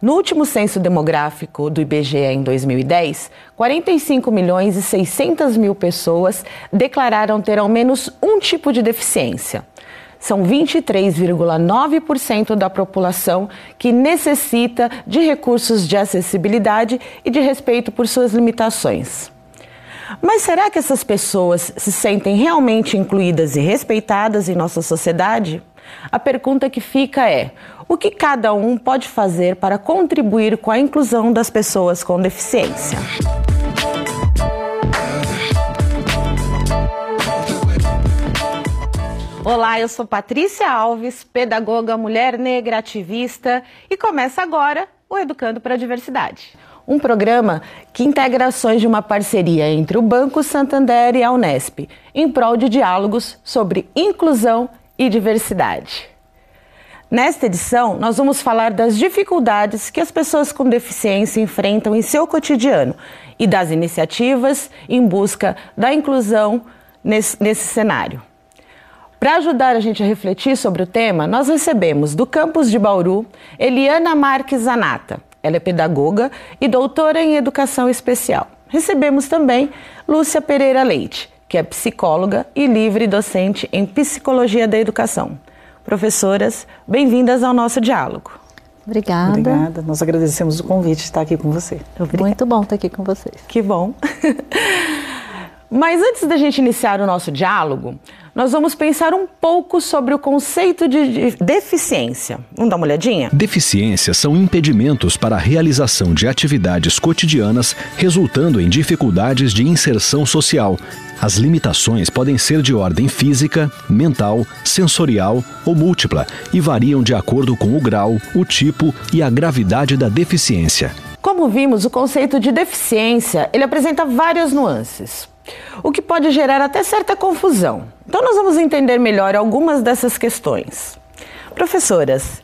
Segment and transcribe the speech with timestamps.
[0.00, 7.42] No último censo demográfico do IBGE em 2010, 45 milhões e 600 mil pessoas declararam
[7.42, 9.66] ter ao menos um tipo de deficiência.
[10.20, 18.32] São 23,9% da população que necessita de recursos de acessibilidade e de respeito por suas
[18.32, 19.32] limitações.
[20.22, 25.60] Mas será que essas pessoas se sentem realmente incluídas e respeitadas em nossa sociedade?
[26.10, 27.50] A pergunta que fica é:
[27.88, 32.98] o que cada um pode fazer para contribuir com a inclusão das pessoas com deficiência?
[39.42, 45.72] Olá, eu sou Patrícia Alves, pedagoga, mulher negra, ativista, e começa agora o Educando para
[45.72, 46.54] a Diversidade.
[46.86, 47.62] Um programa
[47.92, 52.58] que integra ações de uma parceria entre o Banco Santander e a Unesp, em prol
[52.58, 54.68] de diálogos sobre inclusão
[54.98, 56.17] e diversidade.
[57.10, 62.26] Nesta edição, nós vamos falar das dificuldades que as pessoas com deficiência enfrentam em seu
[62.26, 62.94] cotidiano
[63.38, 66.60] e das iniciativas em busca da inclusão
[67.02, 68.20] nesse, nesse cenário.
[69.18, 73.24] Para ajudar a gente a refletir sobre o tema, nós recebemos do campus de Bauru
[73.58, 75.18] Eliana Marques Zanata.
[75.42, 78.48] Ela é pedagoga e doutora em educação especial.
[78.68, 79.70] Recebemos também
[80.06, 85.38] Lúcia Pereira Leite, que é psicóloga e livre docente em psicologia da educação.
[85.88, 88.30] Professoras, bem-vindas ao nosso diálogo.
[88.86, 89.30] Obrigada.
[89.30, 89.80] Obrigada.
[89.80, 91.80] Nós agradecemos o convite de estar aqui com você.
[91.98, 92.24] Obrigada.
[92.24, 93.36] Muito bom estar aqui com vocês.
[93.48, 93.94] Que bom.
[95.70, 97.98] Mas antes da gente iniciar o nosso diálogo,
[98.34, 102.38] nós vamos pensar um pouco sobre o conceito de deficiência.
[102.54, 103.30] Vamos dar uma olhadinha?
[103.32, 110.76] Deficiências são impedimentos para a realização de atividades cotidianas, resultando em dificuldades de inserção social.
[111.20, 117.56] As limitações podem ser de ordem física, mental, sensorial ou múltipla e variam de acordo
[117.56, 120.94] com o grau, o tipo e a gravidade da deficiência.
[121.20, 125.28] Como vimos, o conceito de deficiência ele apresenta várias nuances
[125.82, 127.84] o que pode gerar até certa confusão.
[128.06, 130.98] Então, nós vamos entender melhor algumas dessas questões.
[131.54, 132.42] Professoras,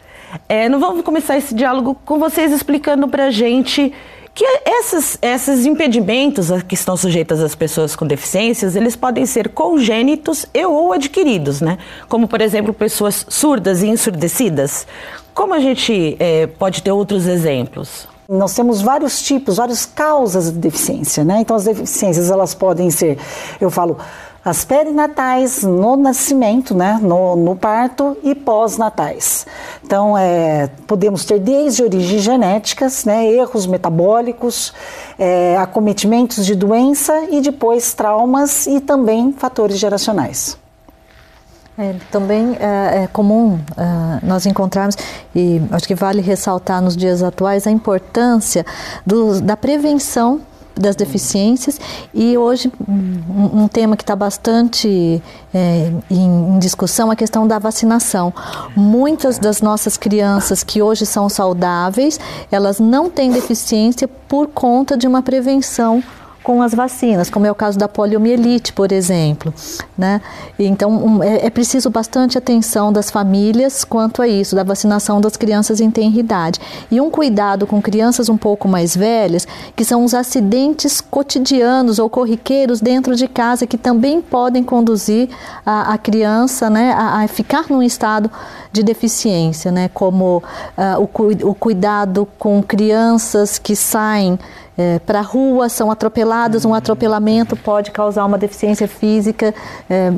[0.48, 3.92] é, nós vamos começar esse diálogo com vocês explicando para gente
[4.34, 10.44] que esses, esses impedimentos que estão sujeitos às pessoas com deficiências, eles podem ser congênitos
[10.52, 11.78] e ou adquiridos, né?
[12.08, 14.86] Como, por exemplo, pessoas surdas e ensurdecidas.
[15.32, 18.08] Como a gente é, pode ter outros exemplos?
[18.28, 21.40] Nós temos vários tipos, várias causas de deficiência, né?
[21.40, 23.18] Então as deficiências elas podem ser,
[23.60, 23.98] eu falo,
[24.44, 29.46] as perinatais no nascimento, né, no, no parto e pós-natais.
[29.82, 34.74] Então, é, podemos ter desde origens genéticas, né, erros metabólicos,
[35.18, 40.58] é, acometimentos de doença e depois traumas e também fatores geracionais.
[41.76, 44.96] É, também é, é comum é, nós encontrarmos,
[45.34, 48.64] e acho que vale ressaltar nos dias atuais, a importância
[49.04, 50.40] do, da prevenção
[50.74, 51.80] das deficiências
[52.12, 57.46] e hoje um, um tema que está bastante é, em, em, discussão é a questão
[57.46, 58.32] da vacinação.
[58.76, 62.18] Muitas das nossas crianças que hoje são saudáveis,
[62.50, 66.02] elas não têm deficiência por conta de uma prevenção
[66.44, 69.52] com as vacinas, como é o caso da poliomielite, por exemplo.
[69.96, 70.20] Né?
[70.58, 75.38] Então, um, é, é, preciso bastante atenção das famílias quanto a isso, da vacinação das
[75.38, 76.60] crianças em tenridade.
[76.90, 82.10] E um cuidado com crianças um pouco mais velhas, que são os acidentes cotidianos ou
[82.10, 85.30] corriqueiros dentro de casa, que também podem conduzir
[85.64, 88.30] a, a criança né, a, a, ficar num estado
[88.70, 89.88] de deficiência, né?
[89.94, 90.42] como
[90.76, 94.38] uh, o, o cuidado com crianças que saem
[94.76, 99.54] é, para a rua, são atropeladas, um atropelamento pode causar uma deficiência física.
[99.88, 100.10] É,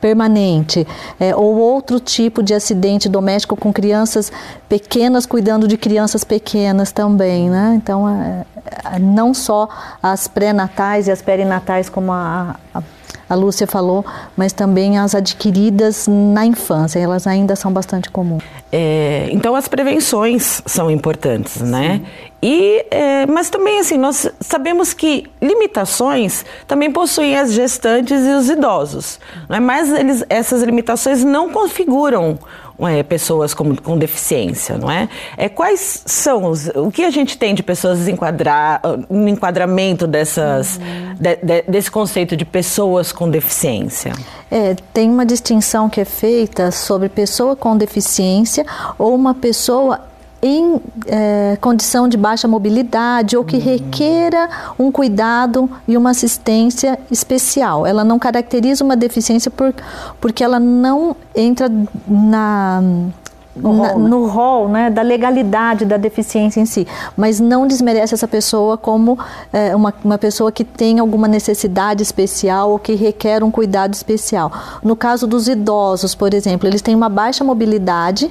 [0.00, 0.86] permanente,
[1.18, 4.32] é, ou outro tipo de acidente doméstico com crianças
[4.68, 7.74] pequenas cuidando de crianças pequenas também, né?
[7.76, 8.46] Então, é,
[8.94, 9.68] é, não só
[10.02, 12.82] as pré-natais e as perinatais, como a, a
[13.28, 14.04] a Lúcia falou,
[14.36, 18.42] mas também as adquiridas na infância, elas ainda são bastante comuns.
[18.72, 22.02] É, então as prevenções são importantes, né?
[22.42, 28.48] E, é, mas também assim nós sabemos que limitações também possuem as gestantes e os
[28.48, 29.60] idosos, é?
[29.60, 32.38] mas eles, essas limitações não configuram
[32.86, 35.08] é, pessoas com, com deficiência, não é?
[35.36, 35.48] é?
[35.48, 41.14] Quais são os, o que a gente tem de pessoas enquadrar, no enquadramento dessas, uhum.
[41.18, 44.12] de, de, desse conceito de pessoas com deficiência?
[44.50, 48.66] É, tem uma distinção que é feita sobre pessoa com deficiência
[48.98, 50.09] ou uma pessoa
[50.42, 53.62] em é, condição de baixa mobilidade ou que uhum.
[53.62, 54.48] requeira
[54.78, 57.86] um cuidado e uma assistência especial.
[57.86, 59.74] Ela não caracteriza uma deficiência por,
[60.20, 61.70] porque ela não entra
[62.06, 62.82] na
[63.54, 64.08] no, na, rol, né?
[64.08, 69.18] no rol né, da legalidade da deficiência em si, mas não desmerece essa pessoa como
[69.52, 74.52] é, uma, uma pessoa que tem alguma necessidade especial ou que requer um cuidado especial.
[74.82, 78.30] No caso dos idosos, por exemplo, eles têm uma baixa mobilidade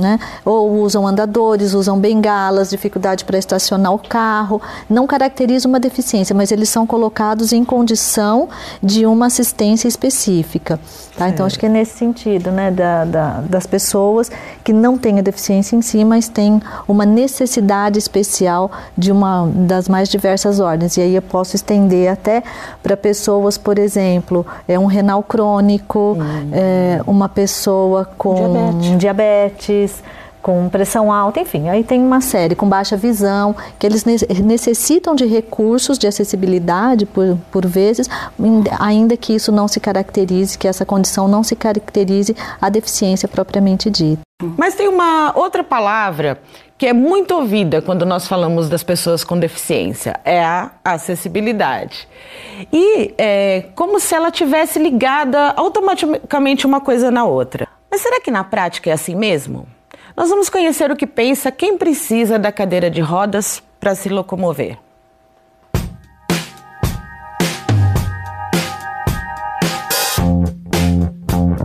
[0.00, 0.18] né?
[0.44, 4.60] Ou usam andadores, usam bengalas, dificuldade para estacionar o carro.
[4.88, 8.48] Não caracteriza uma deficiência, mas eles são colocados em condição
[8.82, 10.80] de uma assistência específica.
[11.16, 11.28] Tá?
[11.28, 12.70] Então, acho que é nesse sentido, né?
[12.70, 14.30] Da, da, das pessoas
[14.64, 19.88] que não têm a deficiência em si, mas têm uma necessidade especial de uma das
[19.88, 20.96] mais diversas ordens.
[20.96, 22.42] E aí eu posso estender até
[22.82, 26.50] para pessoas, por exemplo, é um renal crônico, hum.
[26.52, 29.89] é, uma pessoa com diabetes, diabetes
[30.42, 35.26] com pressão alta, enfim, aí tem uma série com baixa visão, que eles necessitam de
[35.26, 38.08] recursos de acessibilidade por, por vezes,
[38.78, 43.90] ainda que isso não se caracterize, que essa condição não se caracterize a deficiência propriamente
[43.90, 44.22] dita.
[44.56, 46.40] Mas tem uma outra palavra
[46.78, 52.08] que é muito ouvida quando nós falamos das pessoas com deficiência, é a acessibilidade.
[52.72, 57.68] E é como se ela tivesse ligada automaticamente uma coisa na outra.
[57.90, 59.66] Mas será que na prática é assim mesmo?
[60.20, 64.76] Nós vamos conhecer o que pensa quem precisa da cadeira de rodas para se locomover.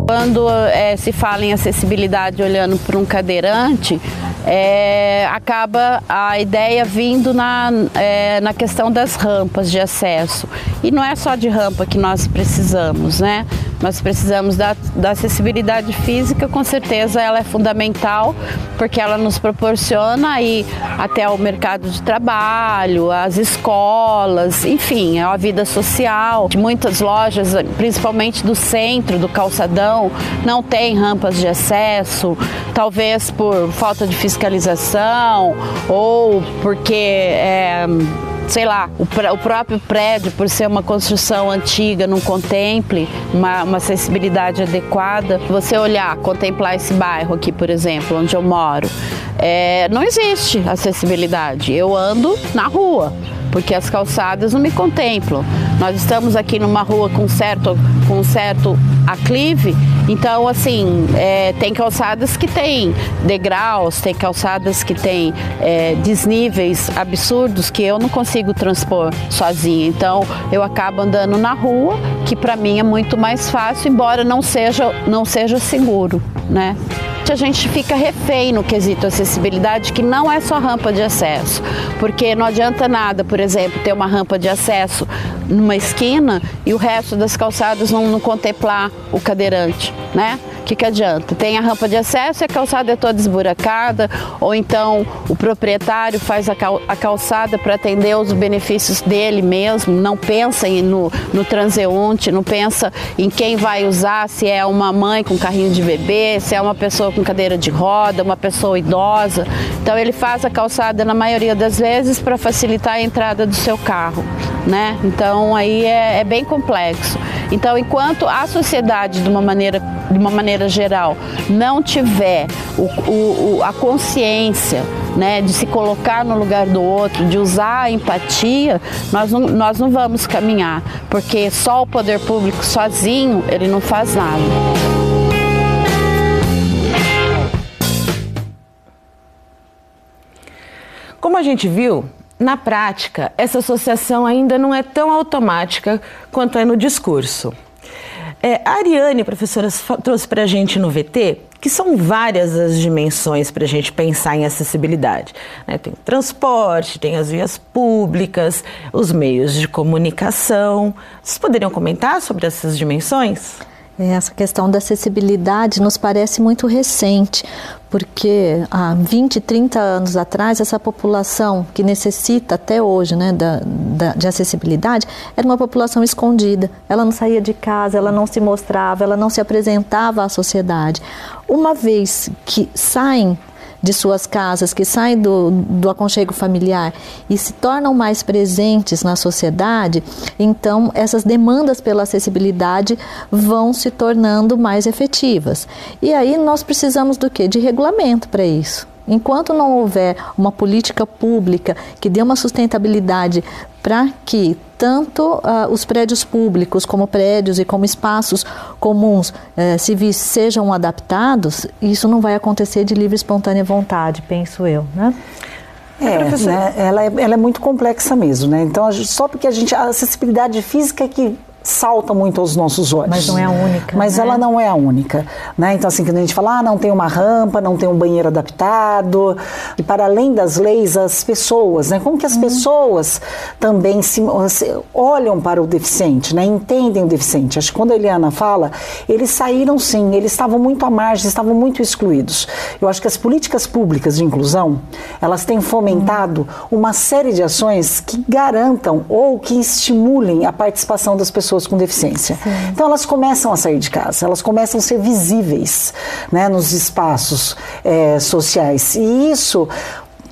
[0.08, 4.00] Quando é, se fala em acessibilidade olhando para um cadeirante,
[4.46, 10.48] é, acaba a ideia vindo na, é, na questão das rampas de acesso.
[10.82, 13.46] E não é só de rampa que nós precisamos, né?
[13.82, 18.36] Nós precisamos da, da acessibilidade física, com certeza ela é fundamental,
[18.78, 20.66] porque ela nos proporciona aí
[20.98, 26.50] até o mercado de trabalho, as escolas, enfim, a vida social.
[26.56, 30.12] Muitas lojas, principalmente do centro, do calçadão,
[30.46, 32.38] não tem rampas de acesso,
[32.74, 35.56] talvez por falta de fiscalização
[35.90, 37.86] ou porque é,
[38.48, 43.78] sei lá, o, o, próprio prédio, por ser uma construção antiga, não contemple uma, uma,
[43.78, 45.40] acessibilidade adequada.
[45.50, 48.90] Você olhar, contemplar esse bairro aqui, por exemplo, onde eu moro,
[49.38, 51.74] é, não existe acessibilidade.
[51.74, 53.14] Eu ando na rua
[53.56, 55.46] porque as calçadas não me contemplam.
[55.80, 57.78] Nós estamos aqui numa rua com certo,
[58.08, 59.76] com certo aclive,
[60.08, 62.94] então assim, é, tem calçadas que tem
[63.26, 69.88] degraus, tem calçadas que tem é, desníveis absurdos que eu não consigo transpor sozinha.
[69.88, 74.42] Então eu acabo andando na rua, que para mim é muito mais fácil, embora não
[74.42, 76.76] seja, não seja seguro, né?
[77.32, 81.62] A gente fica refém no quesito acessibilidade, que não é só rampa de acesso,
[82.00, 85.08] porque não adianta nada, por exemplo, ter uma rampa de acesso
[85.48, 90.40] numa esquina e o resto das calçadas não, não contemplar o cadeirante, né?
[90.66, 91.36] Que, que adianta?
[91.36, 94.10] Tem a rampa de acesso e a calçada é toda esburacada,
[94.42, 99.94] ou então o proprietário faz a, cal, a calçada para atender os benefícios dele mesmo,
[99.94, 105.24] não pensa no, no transeunte, não pensa em quem vai usar, se é uma mãe
[105.24, 109.46] com carrinho de bebê, se é uma pessoa com cadeira de roda, uma pessoa idosa.
[109.84, 113.78] Então ele faz a calçada na maioria das vezes para facilitar a entrada do seu
[113.78, 114.26] carro,
[114.66, 114.98] né?
[115.04, 117.20] Então aí é, é bem complexo.
[117.56, 119.82] Então enquanto a sociedade de uma maneira
[120.12, 121.16] de uma maneira geral,
[121.50, 122.48] não tiver
[122.78, 124.84] o, o, a consciência
[125.16, 128.82] né, de se colocar no lugar do outro, de usar a empatia,
[129.12, 134.14] nós não, nós não vamos caminhar, porque só o poder público sozinho ele não faz
[134.16, 134.44] nada.
[141.22, 142.06] Como a gente viu,
[142.40, 146.02] na prática, essa associação ainda não é tão automática
[146.32, 147.54] quanto é no discurso.
[148.44, 149.70] É, a Ariane, professora,
[150.04, 154.36] trouxe para a gente no VT que são várias as dimensões para a gente pensar
[154.36, 155.34] em acessibilidade.
[155.66, 155.80] Né?
[155.80, 158.64] Tem o transporte, tem as vias públicas,
[158.94, 160.94] os meios de comunicação.
[161.24, 163.58] Vocês poderiam comentar sobre essas dimensões?
[163.98, 167.46] Essa questão da acessibilidade nos parece muito recente,
[167.90, 174.14] porque há 20, 30 anos atrás, essa população que necessita até hoje né, da, da,
[174.14, 176.70] de acessibilidade era uma população escondida.
[176.90, 181.02] Ela não saía de casa, ela não se mostrava, ela não se apresentava à sociedade.
[181.48, 183.38] Uma vez que saem
[183.86, 186.92] de suas casas, que saem do, do aconchego familiar
[187.30, 190.04] e se tornam mais presentes na sociedade,
[190.40, 192.98] então essas demandas pela acessibilidade
[193.32, 195.68] vão se tornando mais efetivas.
[196.02, 197.48] E aí nós precisamos do que?
[197.48, 198.88] De regulamento para isso.
[199.08, 203.44] Enquanto não houver uma política pública que dê uma sustentabilidade
[203.84, 208.46] para que tanto uh, os prédios públicos, como prédios e como espaços
[208.80, 214.66] comuns uh, civis sejam adaptados, isso não vai acontecer de livre e espontânea vontade, penso
[214.68, 215.14] eu, né?
[216.00, 216.74] É, né?
[216.76, 218.64] Ela, é, ela é muito complexa mesmo, né?
[218.64, 219.74] Então, gente, só porque a gente.
[219.74, 223.10] A acessibilidade física é que salta muito aos nossos olhos.
[223.10, 223.98] Mas não é a única.
[223.98, 224.24] Mas né?
[224.24, 225.26] ela não é a única.
[225.58, 225.74] Né?
[225.74, 228.28] Então, assim, quando a gente fala, ah, não tem uma rampa, não tem um banheiro
[228.28, 229.36] adaptado,
[229.78, 232.00] e para além das leis, as pessoas, né?
[232.00, 232.42] Como que as hum.
[232.42, 233.20] pessoas
[233.60, 234.22] também se,
[234.94, 236.46] olham para o deficiente, né?
[236.46, 237.58] Entendem o deficiente.
[237.58, 238.72] Acho que quando a Eliana fala,
[239.10, 242.48] eles saíram sim, eles estavam muito à margem, estavam muito excluídos.
[242.80, 244.82] Eu acho que as políticas públicas de inclusão,
[245.20, 246.78] elas têm fomentado hum.
[246.78, 251.78] uma série de ações que garantam ou que estimulem a participação das pessoas pessoas com
[251.78, 252.38] deficiência.
[252.44, 252.50] Sim.
[252.72, 255.94] Então elas começam a sair de casa, elas começam a ser visíveis
[256.32, 258.96] né, nos espaços é, sociais.
[258.96, 259.68] E isso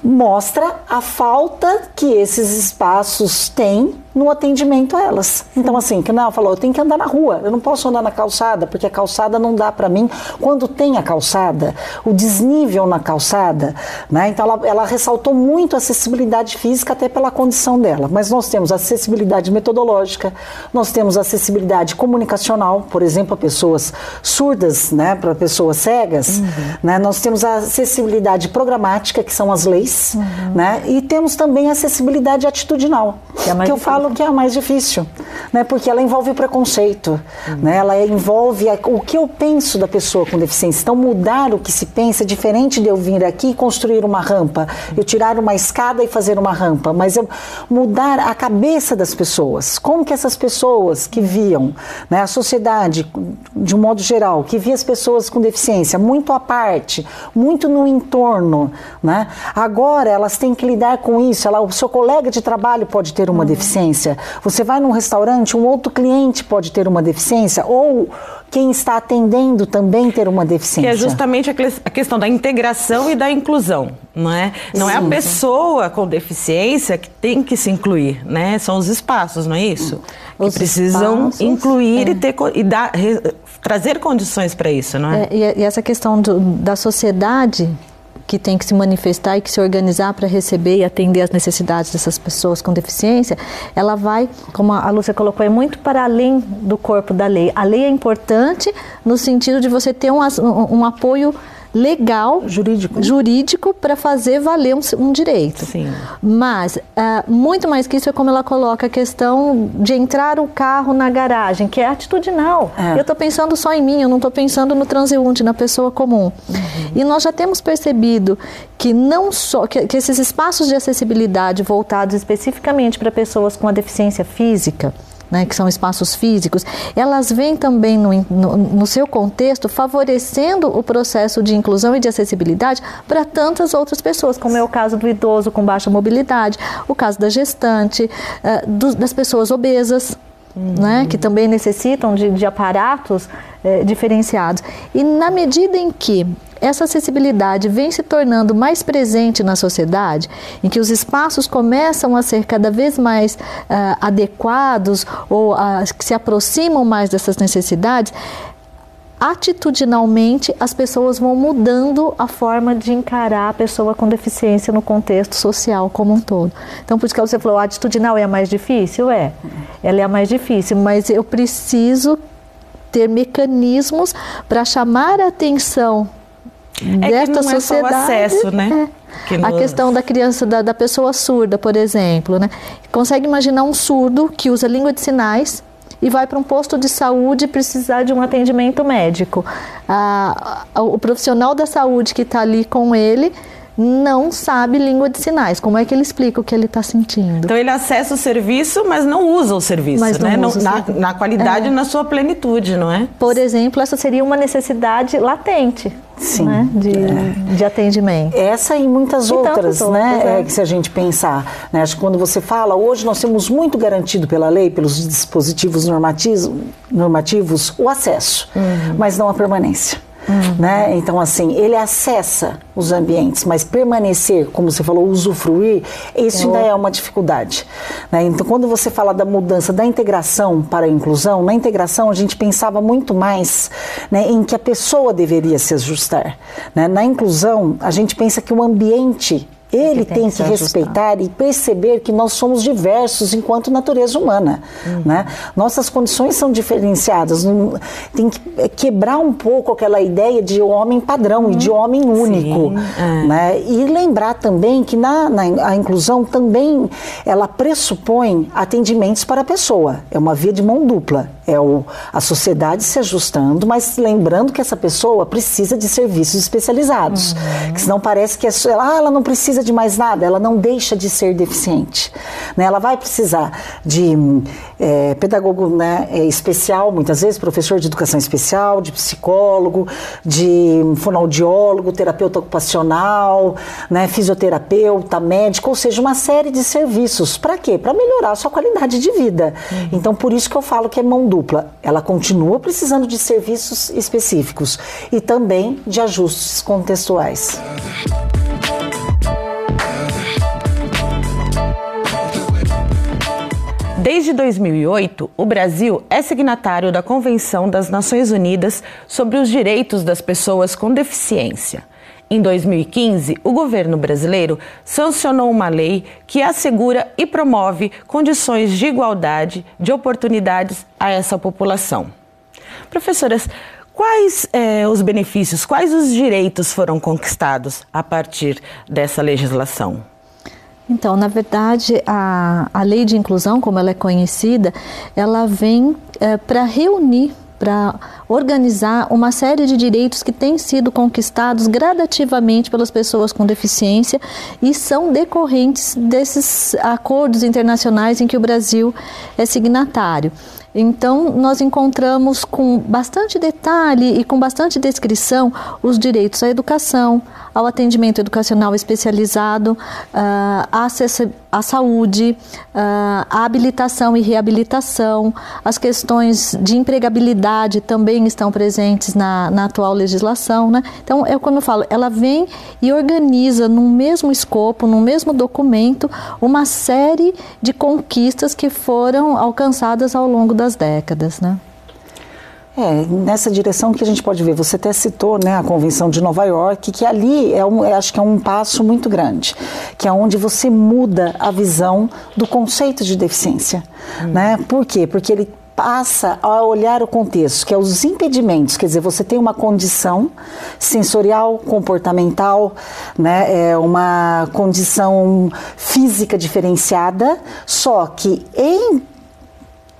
[0.04, 5.46] mostra a falta que esses espaços têm no atendimento a elas.
[5.56, 8.02] Então, assim, que não falou, eu tenho que andar na rua, eu não posso andar
[8.02, 10.10] na calçada, porque a calçada não dá para mim.
[10.40, 13.76] Quando tem a calçada, o desnível na calçada,
[14.10, 14.30] né?
[14.30, 18.08] Então, ela, ela ressaltou muito a acessibilidade física, até pela condição dela.
[18.12, 20.34] Mas nós temos acessibilidade metodológica,
[20.74, 25.16] nós temos acessibilidade comunicacional, por exemplo, a pessoas surdas, né?
[25.16, 26.78] Para pessoas cegas, uhum.
[26.84, 27.00] né?
[27.00, 30.54] Nós temos a acessibilidade programática, que são as leis, uhum.
[30.54, 30.84] né?
[30.86, 34.32] E temos também a acessibilidade atitudinal, que, é que eu falo falo que é a
[34.32, 35.06] mais difícil,
[35.52, 35.64] né?
[35.64, 37.56] Porque ela envolve o preconceito, uhum.
[37.58, 37.78] né?
[37.78, 40.82] Ela envolve a, o que eu penso da pessoa com deficiência.
[40.82, 44.20] Então mudar o que se pensa é diferente de eu vir aqui e construir uma
[44.20, 47.28] rampa, eu tirar uma escada e fazer uma rampa, mas eu
[47.70, 49.80] mudar a cabeça das pessoas.
[49.80, 51.74] Como que essas pessoas que viam,
[52.10, 53.10] né, a sociedade
[53.56, 57.88] de um modo geral, que via as pessoas com deficiência muito à parte, muito no
[57.88, 59.28] entorno, né?
[59.56, 61.48] Agora elas têm que lidar com isso.
[61.48, 63.46] Ela, o seu colega de trabalho pode ter uma uhum.
[63.46, 64.18] deficiência deficiência.
[64.44, 68.10] Você vai num restaurante, um outro cliente pode ter uma deficiência, ou
[68.52, 70.92] quem está atendendo também ter uma deficiência.
[70.92, 74.52] Que é justamente a questão da integração e da inclusão, não é?
[74.76, 74.94] Não Sim.
[74.94, 78.60] é a pessoa com deficiência que tem que se incluir, né?
[78.60, 80.02] São os espaços, não é isso?
[80.38, 82.12] Os que precisam espaços, incluir é.
[82.12, 83.22] e, ter, e dar, re,
[83.62, 85.28] trazer condições para isso, não é?
[85.32, 87.70] é e, essa questão do, da sociedade
[88.34, 91.92] que tem que se manifestar e que se organizar para receber e atender as necessidades
[91.92, 93.38] dessas pessoas com deficiência,
[93.76, 97.52] ela vai, como a Lúcia colocou, é muito para além do corpo da lei.
[97.56, 98.74] A lei é importante
[99.06, 101.36] no sentido de você ter um, um, um apoio
[101.74, 105.66] legal, jurídico, jurídico para fazer valer um, um, direito.
[105.66, 105.92] Sim.
[106.22, 110.48] Mas uh, muito mais que isso é como ela coloca a questão de entrar o
[110.48, 112.72] carro na garagem, que é atitudinal.
[112.78, 112.94] É.
[112.94, 116.32] Eu estou pensando só em mim, eu não estou pensando no transeunte, na pessoa comum.
[116.48, 116.92] Uhum.
[116.96, 118.38] E nós já temos percebido
[118.78, 123.72] que não só que, que esses espaços de acessibilidade voltados especificamente para pessoas com a
[123.72, 124.94] deficiência física
[125.34, 126.64] né, que são espaços físicos,
[126.96, 132.08] elas vêm também no, no, no, seu contexto favorecendo o processo de inclusão e de
[132.08, 136.94] acessibilidade para tantas outras pessoas, como é o caso do idoso com baixa mobilidade, o
[136.94, 140.16] caso da gestante, uh, do, das pessoas obesas.
[140.56, 140.76] Uhum.
[140.78, 143.28] Né, que também necessitam de, de aparatos
[143.64, 144.62] eh, diferenciados.
[144.94, 146.28] E na medida em que
[146.64, 150.30] essa acessibilidade vem se tornando mais presente na sociedade,
[150.64, 155.58] em que os espaços começam a ser cada vez mais uh, adequados ou uh,
[155.98, 158.14] que se aproximam mais dessas necessidades,
[159.24, 165.34] atitudinalmente as pessoas vão mudando a forma de encarar a pessoa com deficiência no contexto
[165.34, 166.52] social como um todo.
[166.84, 169.10] Então, por isso que você falou, a atitudinal é a mais difícil?
[169.10, 169.32] É,
[169.82, 172.20] ela é a mais difícil, mas eu preciso
[172.92, 174.14] ter mecanismos
[174.50, 176.10] para chamar a atenção
[176.82, 177.86] é desta que não sociedade.
[177.86, 178.90] É só o acesso, né?
[179.00, 179.04] É.
[179.30, 182.50] Que A questão da criança, da, da pessoa surda, por exemplo, né?
[182.92, 185.64] Consegue imaginar um surdo que usa língua de sinais
[186.04, 189.46] e vai para um posto de saúde precisar de um atendimento médico.
[189.88, 193.32] Ah, o profissional da saúde que está ali com ele
[193.78, 195.60] não sabe língua de sinais.
[195.60, 197.46] Como é que ele explica o que ele está sentindo?
[197.46, 200.38] Então ele acessa o serviço, mas não usa o serviço, mas né?
[200.38, 201.72] Não na, na, qualidade e é.
[201.72, 203.08] na sua plenitude, não é?
[203.18, 205.92] Por exemplo, essa seria uma necessidade latente.
[206.18, 206.70] Sim, né?
[206.72, 207.56] de, é.
[207.56, 208.36] de atendimento.
[208.36, 210.22] Essa e muitas e outras, né?
[210.24, 210.40] É.
[210.40, 211.82] É, que se a gente pensar, né?
[211.82, 216.52] Acho que quando você fala, hoje nós temos muito garantido pela lei, pelos dispositivos normativos,
[216.92, 218.96] normativos o acesso, uhum.
[218.98, 220.00] mas não a permanência.
[220.28, 220.56] Uhum.
[220.60, 220.96] Né?
[220.98, 225.84] Então, assim, ele acessa os ambientes, mas permanecer, como você falou, usufruir,
[226.16, 227.68] isso ainda é uma dificuldade.
[228.12, 228.24] Né?
[228.24, 232.36] Então, quando você fala da mudança da integração para a inclusão, na integração a gente
[232.36, 233.70] pensava muito mais
[234.10, 236.38] né, em que a pessoa deveria se ajustar.
[236.74, 236.88] Né?
[236.88, 241.30] Na inclusão, a gente pensa que o ambiente Ele tem, tem que, que respeitar e
[241.30, 244.62] perceber que nós somos diversos enquanto natureza humana.
[244.86, 245.02] Uhum.
[245.06, 245.26] Né?
[245.56, 247.46] Nossas condições são diferenciadas.
[248.16, 251.52] Tem que é, quebrar um pouco aquela ideia de homem padrão uhum.
[251.52, 251.76] e de uhum.
[251.78, 252.74] homem único.
[252.98, 253.28] É.
[253.28, 253.62] Né?
[253.62, 256.90] E lembrar também que na, na, a inclusão também
[257.26, 260.00] ela pressupõe atendimentos para a pessoa.
[260.12, 261.30] É uma via de mão dupla.
[261.46, 267.34] É o, a sociedade se ajustando, mas lembrando que essa pessoa precisa de serviços especializados.
[267.34, 267.74] Uhum.
[267.74, 270.96] Que senão parece que é, ah, ela não precisa de mais nada, ela não deixa
[270.96, 272.12] de ser deficiente.
[272.56, 272.64] Né?
[272.64, 273.52] Ela vai precisar
[273.86, 274.16] de
[274.80, 279.88] é, pedagogo né, é, especial, muitas vezes, professor de educação especial, de psicólogo,
[280.26, 283.56] de fonoaudiólogo, terapeuta ocupacional,
[283.90, 287.38] né, fisioterapeuta, médico, ou seja, uma série de serviços.
[287.38, 287.78] Para quê?
[287.78, 289.54] Para melhorar a sua qualidade de vida.
[289.72, 289.90] Uhum.
[289.94, 291.74] Então, por isso que eu falo que é mão dupla.
[291.82, 294.78] Ela continua precisando de serviços específicos
[295.12, 297.60] e também de ajustes contextuais.
[303.98, 310.22] Desde 2008, o Brasil é signatário da Convenção das Nações Unidas sobre os Direitos das
[310.22, 311.84] Pessoas com Deficiência.
[312.34, 319.64] Em 2015, o governo brasileiro sancionou uma lei que assegura e promove condições de igualdade
[319.80, 322.08] de oportunidades a essa população.
[322.90, 323.48] Professoras,
[323.94, 328.60] quais eh, os benefícios, quais os direitos foram conquistados a partir
[328.90, 330.04] dessa legislação?
[330.90, 334.74] Então, na verdade, a, a lei de inclusão, como ela é conhecida,
[335.16, 337.32] ela vem é, para reunir,
[337.64, 337.96] para
[338.28, 344.20] organizar uma série de direitos que têm sido conquistados gradativamente pelas pessoas com deficiência
[344.62, 348.94] e são decorrentes desses acordos internacionais em que o Brasil
[349.38, 350.30] é signatário.
[350.76, 357.22] Então, nós encontramos com bastante detalhe e com bastante descrição os direitos à educação,
[357.54, 362.36] ao atendimento educacional especializado, uh, acesso à saúde,
[362.74, 365.32] uh, à habilitação e reabilitação,
[365.64, 370.72] as questões de empregabilidade também estão presentes na, na atual legislação.
[370.72, 370.82] Né?
[371.04, 372.48] Então, é como eu falo, ela vem
[372.82, 376.10] e organiza num mesmo escopo, num mesmo documento,
[376.42, 381.42] uma série de conquistas que foram alcançadas ao longo das décadas.
[381.42, 381.58] Né?
[382.76, 386.22] É, nessa direção que a gente pode ver, você até citou né, a Convenção de
[386.22, 389.56] Nova York, que ali é um, acho que é um passo muito grande,
[389.98, 393.84] que é onde você muda a visão do conceito de deficiência.
[394.22, 394.28] Hum.
[394.28, 394.58] Né?
[394.68, 395.06] Por quê?
[395.06, 399.40] Porque ele passa a olhar o contexto, que é os impedimentos, quer dizer, você tem
[399.40, 400.30] uma condição
[400.78, 402.76] sensorial, comportamental,
[403.18, 409.02] né, é uma condição física diferenciada, só que em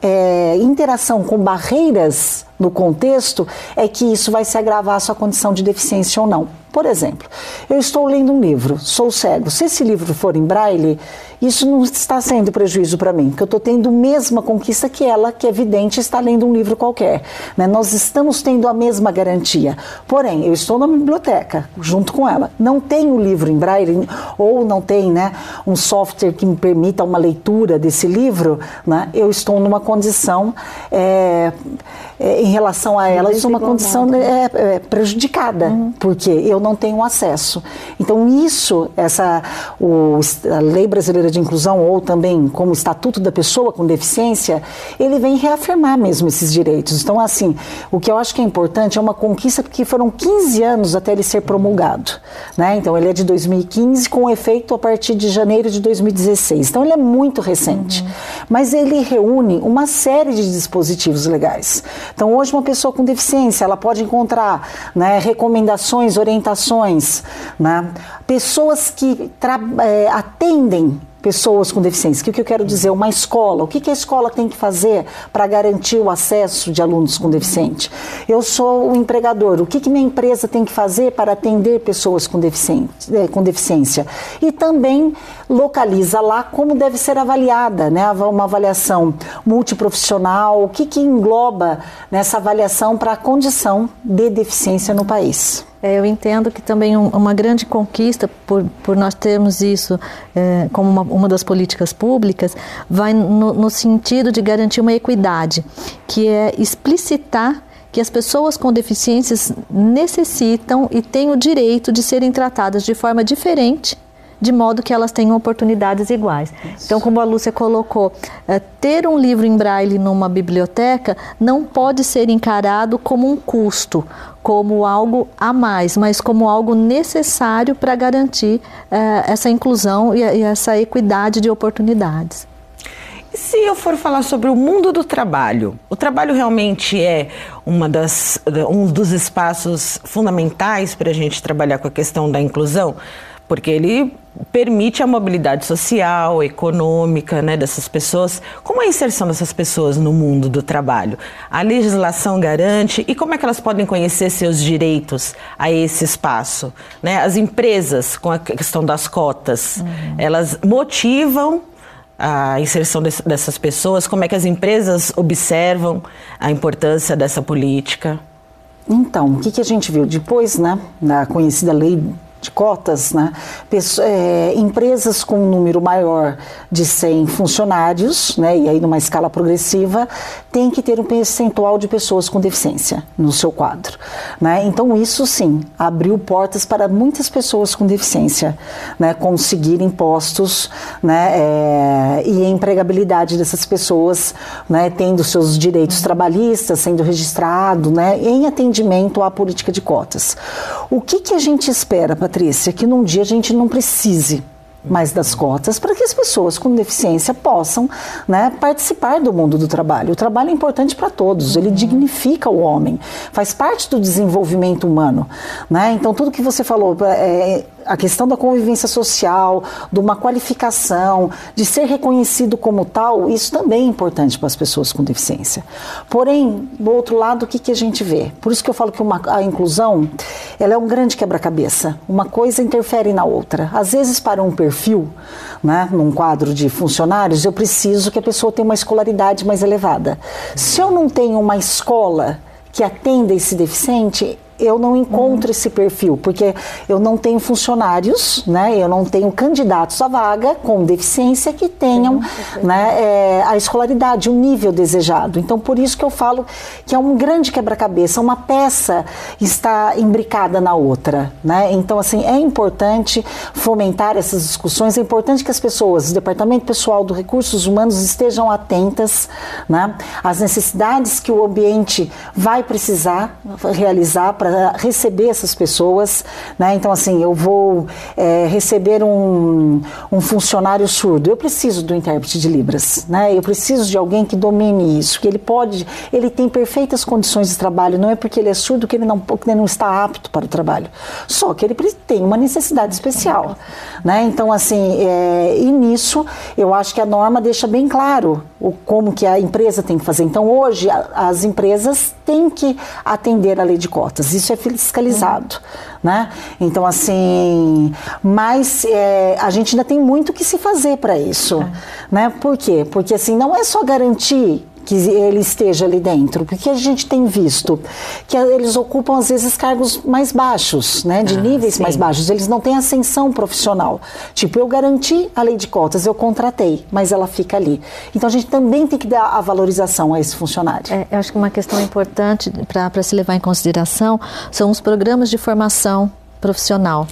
[0.04, 5.54] é, interação com barreiras no contexto, é que isso vai se agravar a sua condição
[5.54, 6.64] de deficiência ou não.
[6.74, 7.30] Por exemplo,
[7.70, 9.52] eu estou lendo um livro, sou cego.
[9.52, 11.00] Se esse livro for em braille,
[11.40, 15.04] isso não está sendo prejuízo para mim, porque eu estou tendo a mesma conquista que
[15.04, 17.22] ela, que é evidente, está lendo um livro qualquer.
[17.56, 17.68] Né?
[17.68, 19.78] Nós estamos tendo a mesma garantia.
[20.08, 22.50] Porém, eu estou na biblioteca, junto com ela.
[22.58, 25.32] Não tem o livro em braille, ou não tem né,
[25.68, 29.10] um software que me permita uma leitura desse livro, né?
[29.14, 30.56] eu estou numa condição.
[30.92, 31.52] É,
[32.20, 35.94] é, em relação a elas uma condição é, é, prejudicada, uhum.
[36.00, 37.62] porque eu não tenho acesso.
[38.00, 39.42] Então isso, essa
[39.80, 40.20] o,
[40.52, 44.62] a Lei Brasileira de Inclusão ou também como Estatuto da Pessoa com Deficiência,
[45.00, 47.02] ele vem reafirmar mesmo esses direitos.
[47.02, 47.56] Então assim,
[47.92, 51.12] o que eu acho que é importante é uma conquista porque foram 15 anos até
[51.12, 52.12] ele ser promulgado,
[52.58, 52.78] né?
[52.78, 56.70] Então ele é de 2015 com efeito a partir de janeiro de 2016.
[56.70, 58.10] Então ele é muito recente, uhum.
[58.50, 61.84] mas ele reúne uma série de dispositivos legais.
[62.14, 67.24] Então, hoje, uma pessoa com deficiência, ela pode encontrar né, recomendações, orientações,
[67.60, 67.92] né,
[68.26, 69.32] pessoas que
[69.80, 72.22] é, atendem pessoas com deficiência.
[72.22, 72.90] O que, eu quero dizer?
[72.90, 73.64] Uma escola.
[73.64, 77.90] O que, a escola tem que fazer para garantir o acesso de alunos com deficiência?
[78.28, 79.62] Eu sou o empregador.
[79.62, 82.30] O que, minha empresa tem que fazer para atender pessoas?
[83.12, 84.06] É, com deficiência?
[84.42, 85.14] E também
[85.50, 88.12] localiza lá como deve ser avaliada, né?
[88.12, 89.14] uma avaliação
[89.46, 91.80] multiprofissional, o que, que engloba
[92.12, 95.66] nessa avaliação para a condição de deficiência no país.
[95.84, 100.00] É, eu entendo que também um, uma grande conquista por, por nós termos isso
[100.34, 102.56] é, como uma, uma, das políticas públicas
[102.90, 105.62] vai no, no sentido de garantir uma equidade,
[106.08, 112.32] que é explicitar que as pessoas com deficiências necessitam e têm o direito de serem
[112.32, 113.98] tratadas de forma diferente
[114.44, 116.54] de modo que elas tenham oportunidades iguais.
[116.76, 116.86] Isso.
[116.86, 118.12] Então, como a Lúcia colocou,
[118.46, 124.06] é, ter um livro em braille numa biblioteca não pode ser encarado como um custo,
[124.44, 128.60] como algo a mais, mas como algo necessário para garantir
[128.92, 132.46] é, essa inclusão e, e essa equidade de oportunidades.
[133.34, 137.30] E se eu for falar sobre o mundo do trabalho, o trabalho realmente é
[137.66, 142.96] uma das, um dos espaços fundamentais para a gente trabalhar com a questão da inclusão?
[143.48, 144.14] Porque ele
[144.52, 148.42] permite a mobilidade social, econômica né, dessas pessoas.
[148.64, 151.18] Como é a inserção dessas pessoas no mundo do trabalho?
[151.52, 156.74] A legislação garante e como é que elas podem conhecer seus direitos a esse espaço?
[157.02, 157.18] Né?
[157.18, 160.16] As empresas, com a questão das cotas, uhum.
[160.18, 161.62] elas motivam
[162.18, 164.08] a inserção dessas pessoas?
[164.08, 166.02] Como é que as empresas observam
[166.40, 168.20] a importância dessa política?
[168.90, 172.02] Então, o que, que a gente viu depois, né, da conhecida lei
[172.44, 173.32] de cotas, né?
[174.00, 176.38] É, empresas com um número maior
[176.72, 178.58] de 100 funcionários, né?
[178.58, 180.08] e aí numa escala progressiva,
[180.52, 183.98] tem que ter um percentual de pessoas com deficiência no seu quadro.
[184.40, 184.66] Né?
[184.66, 188.58] Então, isso sim abriu portas para muitas pessoas com deficiência
[189.00, 189.14] né?
[189.14, 190.70] conseguirem postos
[191.02, 191.32] né?
[191.34, 194.36] É, e a empregabilidade dessas pessoas,
[194.70, 194.90] né?
[194.90, 198.20] tendo seus direitos trabalhistas, sendo registrado né?
[198.20, 200.36] em atendimento à política de cotas.
[200.90, 204.44] O que, que a gente espera para Patrícia, que num dia a gente não precise
[204.84, 207.88] mais das cotas para que as pessoas com deficiência possam
[208.28, 210.14] né, participar do mundo do trabalho.
[210.14, 213.00] O trabalho é importante para todos, ele dignifica o homem,
[213.32, 215.30] faz parte do desenvolvimento humano.
[215.70, 215.94] Né?
[215.94, 221.66] Então, tudo que você falou, é, a questão da convivência social, de uma qualificação, de
[221.66, 225.64] ser reconhecido como tal, isso também é importante para as pessoas com deficiência.
[226.10, 228.32] Porém, do outro lado, o que, que a gente vê?
[228.42, 230.10] Por isso que eu falo que uma, a inclusão
[230.60, 232.00] ela é um grande quebra-cabeça.
[232.08, 233.70] Uma coisa interfere na outra.
[233.74, 235.10] Às vezes, para um perfil,
[235.64, 240.20] né, num quadro de funcionários, eu preciso que a pessoa tenha uma escolaridade mais elevada.
[240.56, 242.40] Se eu não tenho uma escola
[242.72, 245.52] que atenda esse deficiente, eu não encontro uhum.
[245.52, 246.54] esse perfil, porque
[246.88, 248.78] eu não tenho funcionários, né?
[248.78, 252.24] Eu não tenho candidatos à vaga com deficiência que tenham uhum.
[252.64, 255.40] né, é, a escolaridade, o nível desejado.
[255.40, 256.46] Então, por isso que eu falo
[256.86, 259.06] que é um grande quebra-cabeça, uma peça
[259.40, 261.72] está imbricada na outra, né?
[261.74, 267.04] Então, assim, é importante fomentar essas discussões, é importante que as pessoas, o Departamento Pessoal
[267.04, 269.30] dos Recursos Humanos estejam atentas,
[269.68, 269.96] né?
[270.24, 273.40] Às necessidades que o ambiente vai precisar
[273.74, 276.24] realizar para receber essas pessoas.
[276.58, 276.76] Né?
[276.76, 281.30] Então, assim, eu vou é, receber um, um funcionário surdo.
[281.30, 283.06] Eu preciso do intérprete de Libras.
[283.08, 283.36] Né?
[283.36, 287.58] Eu preciso de alguém que domine isso, que ele pode, ele tem perfeitas condições de
[287.58, 287.98] trabalho.
[287.98, 290.46] Não é porque ele é surdo que ele não, que ele não está apto para
[290.46, 290.88] o trabalho.
[291.28, 291.76] Só que ele
[292.08, 293.58] tem uma necessidade especial.
[294.04, 294.24] Né?
[294.24, 296.26] Então, assim, é, e nisso
[296.58, 300.06] eu acho que a norma deixa bem claro o, como que a empresa tem que
[300.06, 300.24] fazer.
[300.24, 305.56] Então, hoje, a, as empresas têm que atender a lei de cotas isso é fiscalizado,
[305.56, 306.00] uhum.
[306.02, 306.30] né?
[306.62, 311.72] Então, assim, mas é, a gente ainda tem muito que se fazer para isso, é.
[312.10, 312.34] né?
[312.40, 312.88] Por quê?
[312.90, 317.26] Porque, assim, não é só garantir que ele esteja ali dentro, porque a gente tem
[317.26, 317.80] visto
[318.28, 321.84] que eles ocupam às vezes cargos mais baixos, né, de ah, níveis sim.
[321.84, 324.02] mais baixos, eles não têm ascensão profissional.
[324.34, 327.82] Tipo, eu garanti a lei de cotas, eu contratei, mas ela fica ali.
[328.16, 330.94] Então a gente também tem que dar a valorização a esse funcionário.
[330.94, 334.20] É, eu acho que uma questão importante para se levar em consideração
[334.52, 337.08] são os programas de formação profissional.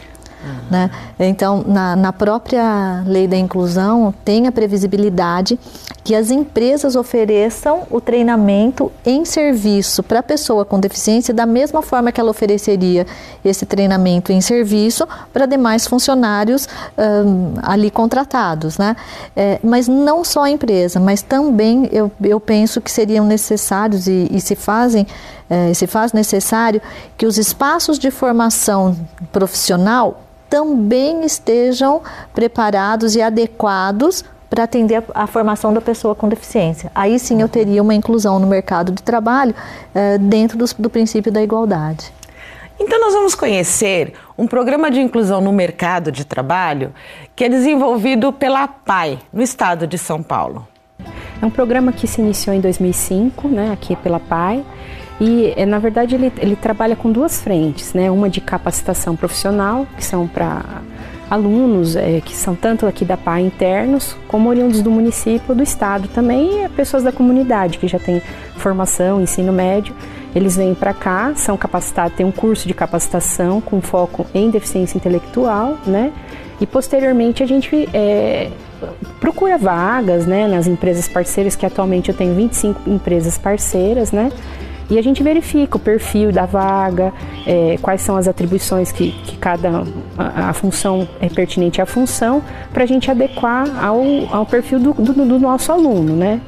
[0.70, 0.90] Né?
[1.20, 5.60] Então, na, na, própria lei da inclusão, tem a previsibilidade
[6.04, 11.82] que as empresas ofereçam o treinamento em serviço para a pessoa com deficiência, da mesma
[11.82, 13.06] forma que ela ofereceria
[13.46, 18.78] esse treinamento em serviço para demais funcionários um, ali contratados.
[18.78, 18.96] Né?
[19.36, 24.28] É, mas não só a empresa, mas também eu, eu penso que seriam necessários e,
[24.32, 25.06] e se fazem
[25.52, 26.82] é, se faz necessário
[27.18, 28.96] que os espaços de formação
[29.34, 32.02] profissional também estejam
[32.34, 36.92] preparados e adequados para atender a, a, formação da pessoa com deficiência.
[36.94, 39.56] Aí sim eu teria uma inclusão no mercado de trabalho
[39.96, 42.12] eh, dentro do, do princípio da igualdade.
[42.78, 46.92] Então, nós vamos conhecer um programa de inclusão no mercado de trabalho
[47.34, 50.68] que é desenvolvido pela PAI, no estado de São Paulo.
[51.42, 54.66] É um programa que se iniciou em 2005, né, aqui pela PAI,
[55.22, 58.10] e, eh, na verdade, ele, ele trabalha com duas frentes, né?
[58.10, 60.82] Uma de capacitação profissional, que são para
[61.30, 66.08] alunos é, que são tanto aqui da PA internos, como oriundos do município do estado
[66.08, 68.20] também, e pessoas da comunidade que já têm
[68.58, 69.96] formação, ensino médio.
[70.36, 74.98] Eles vêm para cá, são capacitados, tem um curso de capacitação com foco em deficiência
[74.98, 76.12] intelectual, né?
[76.60, 78.50] E posteriormente a gente é,
[79.20, 84.32] procura vagas né, nas empresas parceiras, que atualmente eu tenho 25 empresas parceiras, né?
[84.92, 87.14] E a gente verifica o perfil da vaga,
[87.48, 89.86] é, quais são as atribuições que, que cada
[90.18, 94.94] a, a, função é pertinente à função, para a gente adequar ao, ao perfil do,
[94.94, 96.42] do, do nosso aluno, né?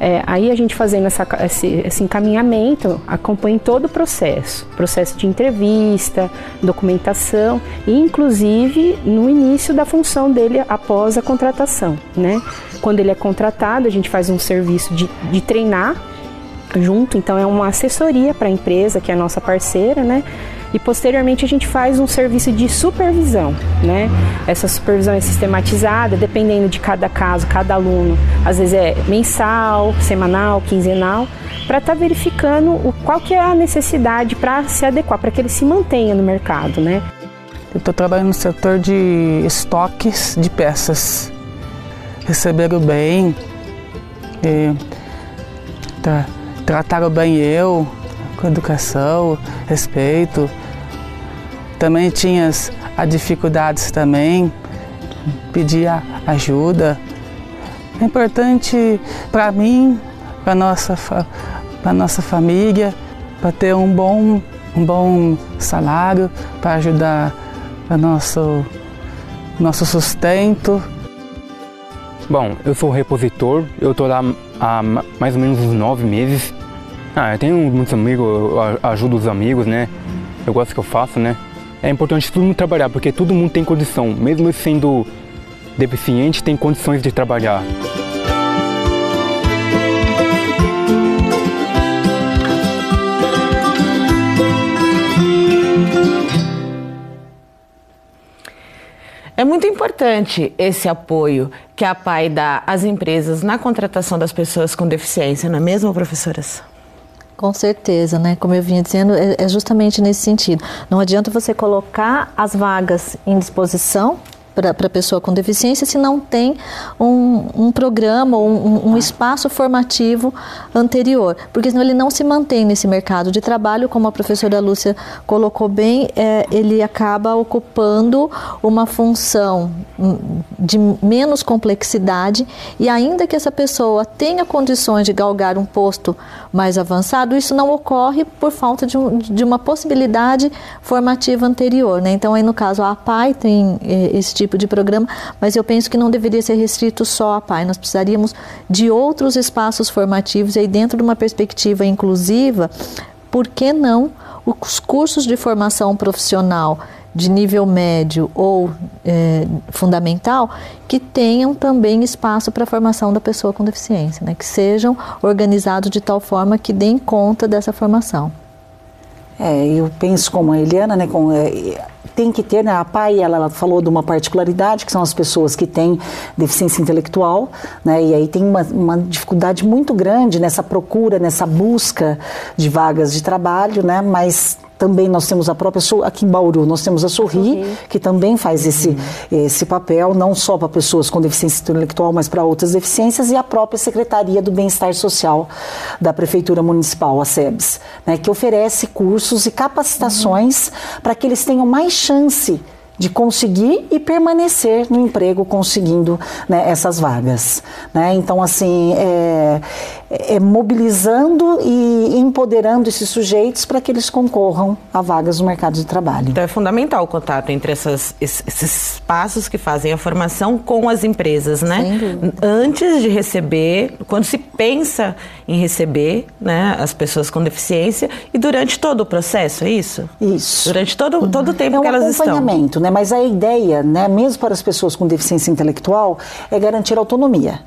[0.00, 5.26] É, aí a gente fazendo essa, esse, esse, encaminhamento, acompanha todo o processo, processo de
[5.26, 6.30] entrevista,
[6.62, 12.40] documentação e inclusive no início da função dele após a contratação, né?
[12.80, 15.94] Quando ele é contratado, a gente faz um serviço de, de treinar
[16.76, 20.22] junto, então é uma assessoria para a empresa que é a nossa parceira, né?
[20.72, 24.08] E posteriormente a gente faz um serviço de supervisão, né?
[24.46, 30.60] Essa supervisão é sistematizada, dependendo de cada caso, cada aluno, às vezes é mensal, semanal,
[30.60, 31.26] quinzenal,
[31.66, 35.40] para estar tá verificando o, qual que é a necessidade para se adequar, para que
[35.40, 37.02] ele se mantenha no mercado, né?
[37.74, 41.32] Eu estou trabalhando no setor de estoques de peças.
[42.26, 43.34] Receberam bem,
[44.44, 44.74] e,
[46.02, 46.26] tá,
[46.70, 47.84] trataram bem eu,
[48.36, 50.48] com educação, respeito.
[51.80, 52.70] Também tinha as,
[53.08, 54.52] dificuldades também,
[55.52, 56.96] pedia ajuda.
[58.00, 59.00] É importante
[59.32, 59.98] para mim,
[60.44, 60.96] para nossa
[61.82, 62.94] para nossa família,
[63.40, 64.40] para ter um bom
[64.76, 66.30] um bom salário,
[66.62, 67.34] para ajudar
[67.88, 68.64] a nosso
[69.58, 70.80] nosso sustento.
[72.28, 74.22] Bom, eu sou repositor, eu estou lá
[74.60, 74.82] há
[75.18, 76.59] mais ou menos uns nove meses.
[77.14, 78.26] Ah, eu tenho muitos amigos,
[78.82, 79.88] ajudo os amigos, né?
[80.46, 81.36] Eu gosto que eu faço, né?
[81.82, 85.06] É importante todo mundo trabalhar, porque todo mundo tem condição, mesmo sendo
[85.76, 87.62] deficiente, tem condições de trabalhar.
[99.36, 104.74] É muito importante esse apoio que a PAI dá às empresas na contratação das pessoas
[104.74, 106.62] com deficiência, não é mesmo, professoras?
[107.40, 108.36] Com certeza, né?
[108.36, 110.62] Como eu vinha dizendo, é, é justamente nesse sentido.
[110.90, 114.18] Não adianta você colocar as vagas em disposição
[114.62, 116.56] para a pessoa com deficiência se não tem
[116.98, 120.32] um, um programa ou um, um, espaço formativo
[120.74, 124.96] anterior, porque senão ele não se mantém nesse mercado de trabalho, como a professora Lúcia
[125.26, 128.30] colocou bem, é, ele acaba ocupando
[128.62, 129.70] uma função
[130.58, 132.46] de menos complexidade
[132.78, 136.16] e ainda que essa pessoa tenha condições de galgar um posto
[136.52, 140.50] mais avançado, isso não ocorre por falta de, um, de uma possibilidade
[140.82, 142.00] formativa anterior.
[142.00, 142.12] Né?
[142.12, 145.08] Então, aí no caso, a APAI tem é, esse tipo de programa,
[145.40, 147.64] mas eu penso que não deveria ser restrito só à PAI.
[147.64, 148.34] Nós precisaríamos
[148.68, 152.70] de outros espaços formativos e aí dentro de uma perspectiva inclusiva,
[153.30, 154.10] por que não
[154.44, 156.78] os cursos de formação profissional
[157.14, 158.70] de nível médio ou
[159.04, 160.50] é, fundamental
[160.86, 164.34] que tenham também espaço para a formação da pessoa com deficiência, né?
[164.34, 168.30] que sejam organizados de tal forma que deem conta dessa formação.
[169.42, 171.82] É, eu penso como a Eliana, né, com, é,
[172.14, 175.14] tem que ter, né, a PAI, ela, ela, falou de uma particularidade, que são as
[175.14, 175.98] pessoas que têm
[176.36, 177.48] deficiência intelectual,
[177.82, 182.18] né, e aí tem uma, uma dificuldade muito grande nessa procura, nessa busca
[182.54, 186.82] de vagas de trabalho, né, mas também nós temos a própria, aqui em Bauru, nós
[186.82, 189.44] temos a Sorri, que também faz esse, uhum.
[189.44, 193.44] esse papel, não só para pessoas com deficiência intelectual, mas para outras deficiências, e a
[193.44, 195.50] própria Secretaria do Bem-Estar Social
[196.00, 201.00] da Prefeitura Municipal, a SEBS, né, que oferece cursos e capacitações uhum.
[201.02, 202.58] para que eles tenham mais chance
[203.00, 207.62] de conseguir e permanecer no emprego conseguindo né, essas vagas.
[207.94, 208.12] Né?
[208.12, 209.58] Então, assim, é,
[210.10, 215.86] é, mobilizando e empoderando esses sujeitos para que eles concorram a vagas no mercado de
[215.86, 216.28] trabalho.
[216.28, 221.02] Então, é fundamental o contato entre essas, esses espaços que fazem a formação com as
[221.02, 221.98] empresas, né?
[222.42, 225.16] Antes de receber, quando se pensa
[225.48, 230.08] em receber né, as pessoas com deficiência e durante todo o processo, é isso?
[230.20, 230.68] Isso.
[230.68, 232.36] Durante todo, todo o tempo é um que elas estão.
[232.36, 232.89] acompanhamento, né?
[232.90, 236.18] Mas a ideia, né, mesmo para as pessoas com deficiência intelectual,
[236.50, 237.60] é garantir autonomia.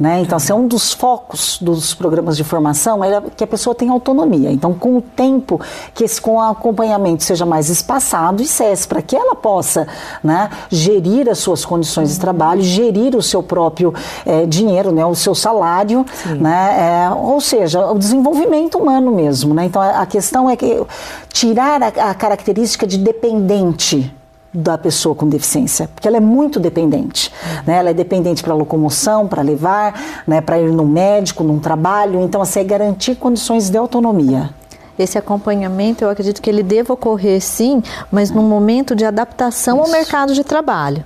[0.00, 0.22] Né?
[0.22, 4.50] Então, assim, um dos focos dos programas de formação é que a pessoa tenha autonomia.
[4.50, 5.60] Então, com o tempo,
[5.92, 9.86] que esse com o acompanhamento seja mais espaçado e cesse, para que ela possa
[10.24, 13.92] né, gerir as suas condições de trabalho, gerir o seu próprio
[14.24, 19.52] é, dinheiro, né, o seu salário, né, é, ou seja, o desenvolvimento humano mesmo.
[19.52, 19.66] Né?
[19.66, 20.82] Então, a questão é que
[21.30, 24.10] tirar a, a característica de dependente
[24.52, 27.32] da pessoa com deficiência, porque ela é muito dependente.
[27.66, 27.76] Né?
[27.78, 30.40] Ela é dependente para locomoção, para levar, né?
[30.40, 32.20] para ir no médico, num trabalho.
[32.20, 34.50] Então, assim, é garantir condições de autonomia.
[34.98, 39.86] Esse acompanhamento, eu acredito que ele deva ocorrer sim, mas num momento de adaptação Isso.
[39.86, 41.04] ao mercado de trabalho.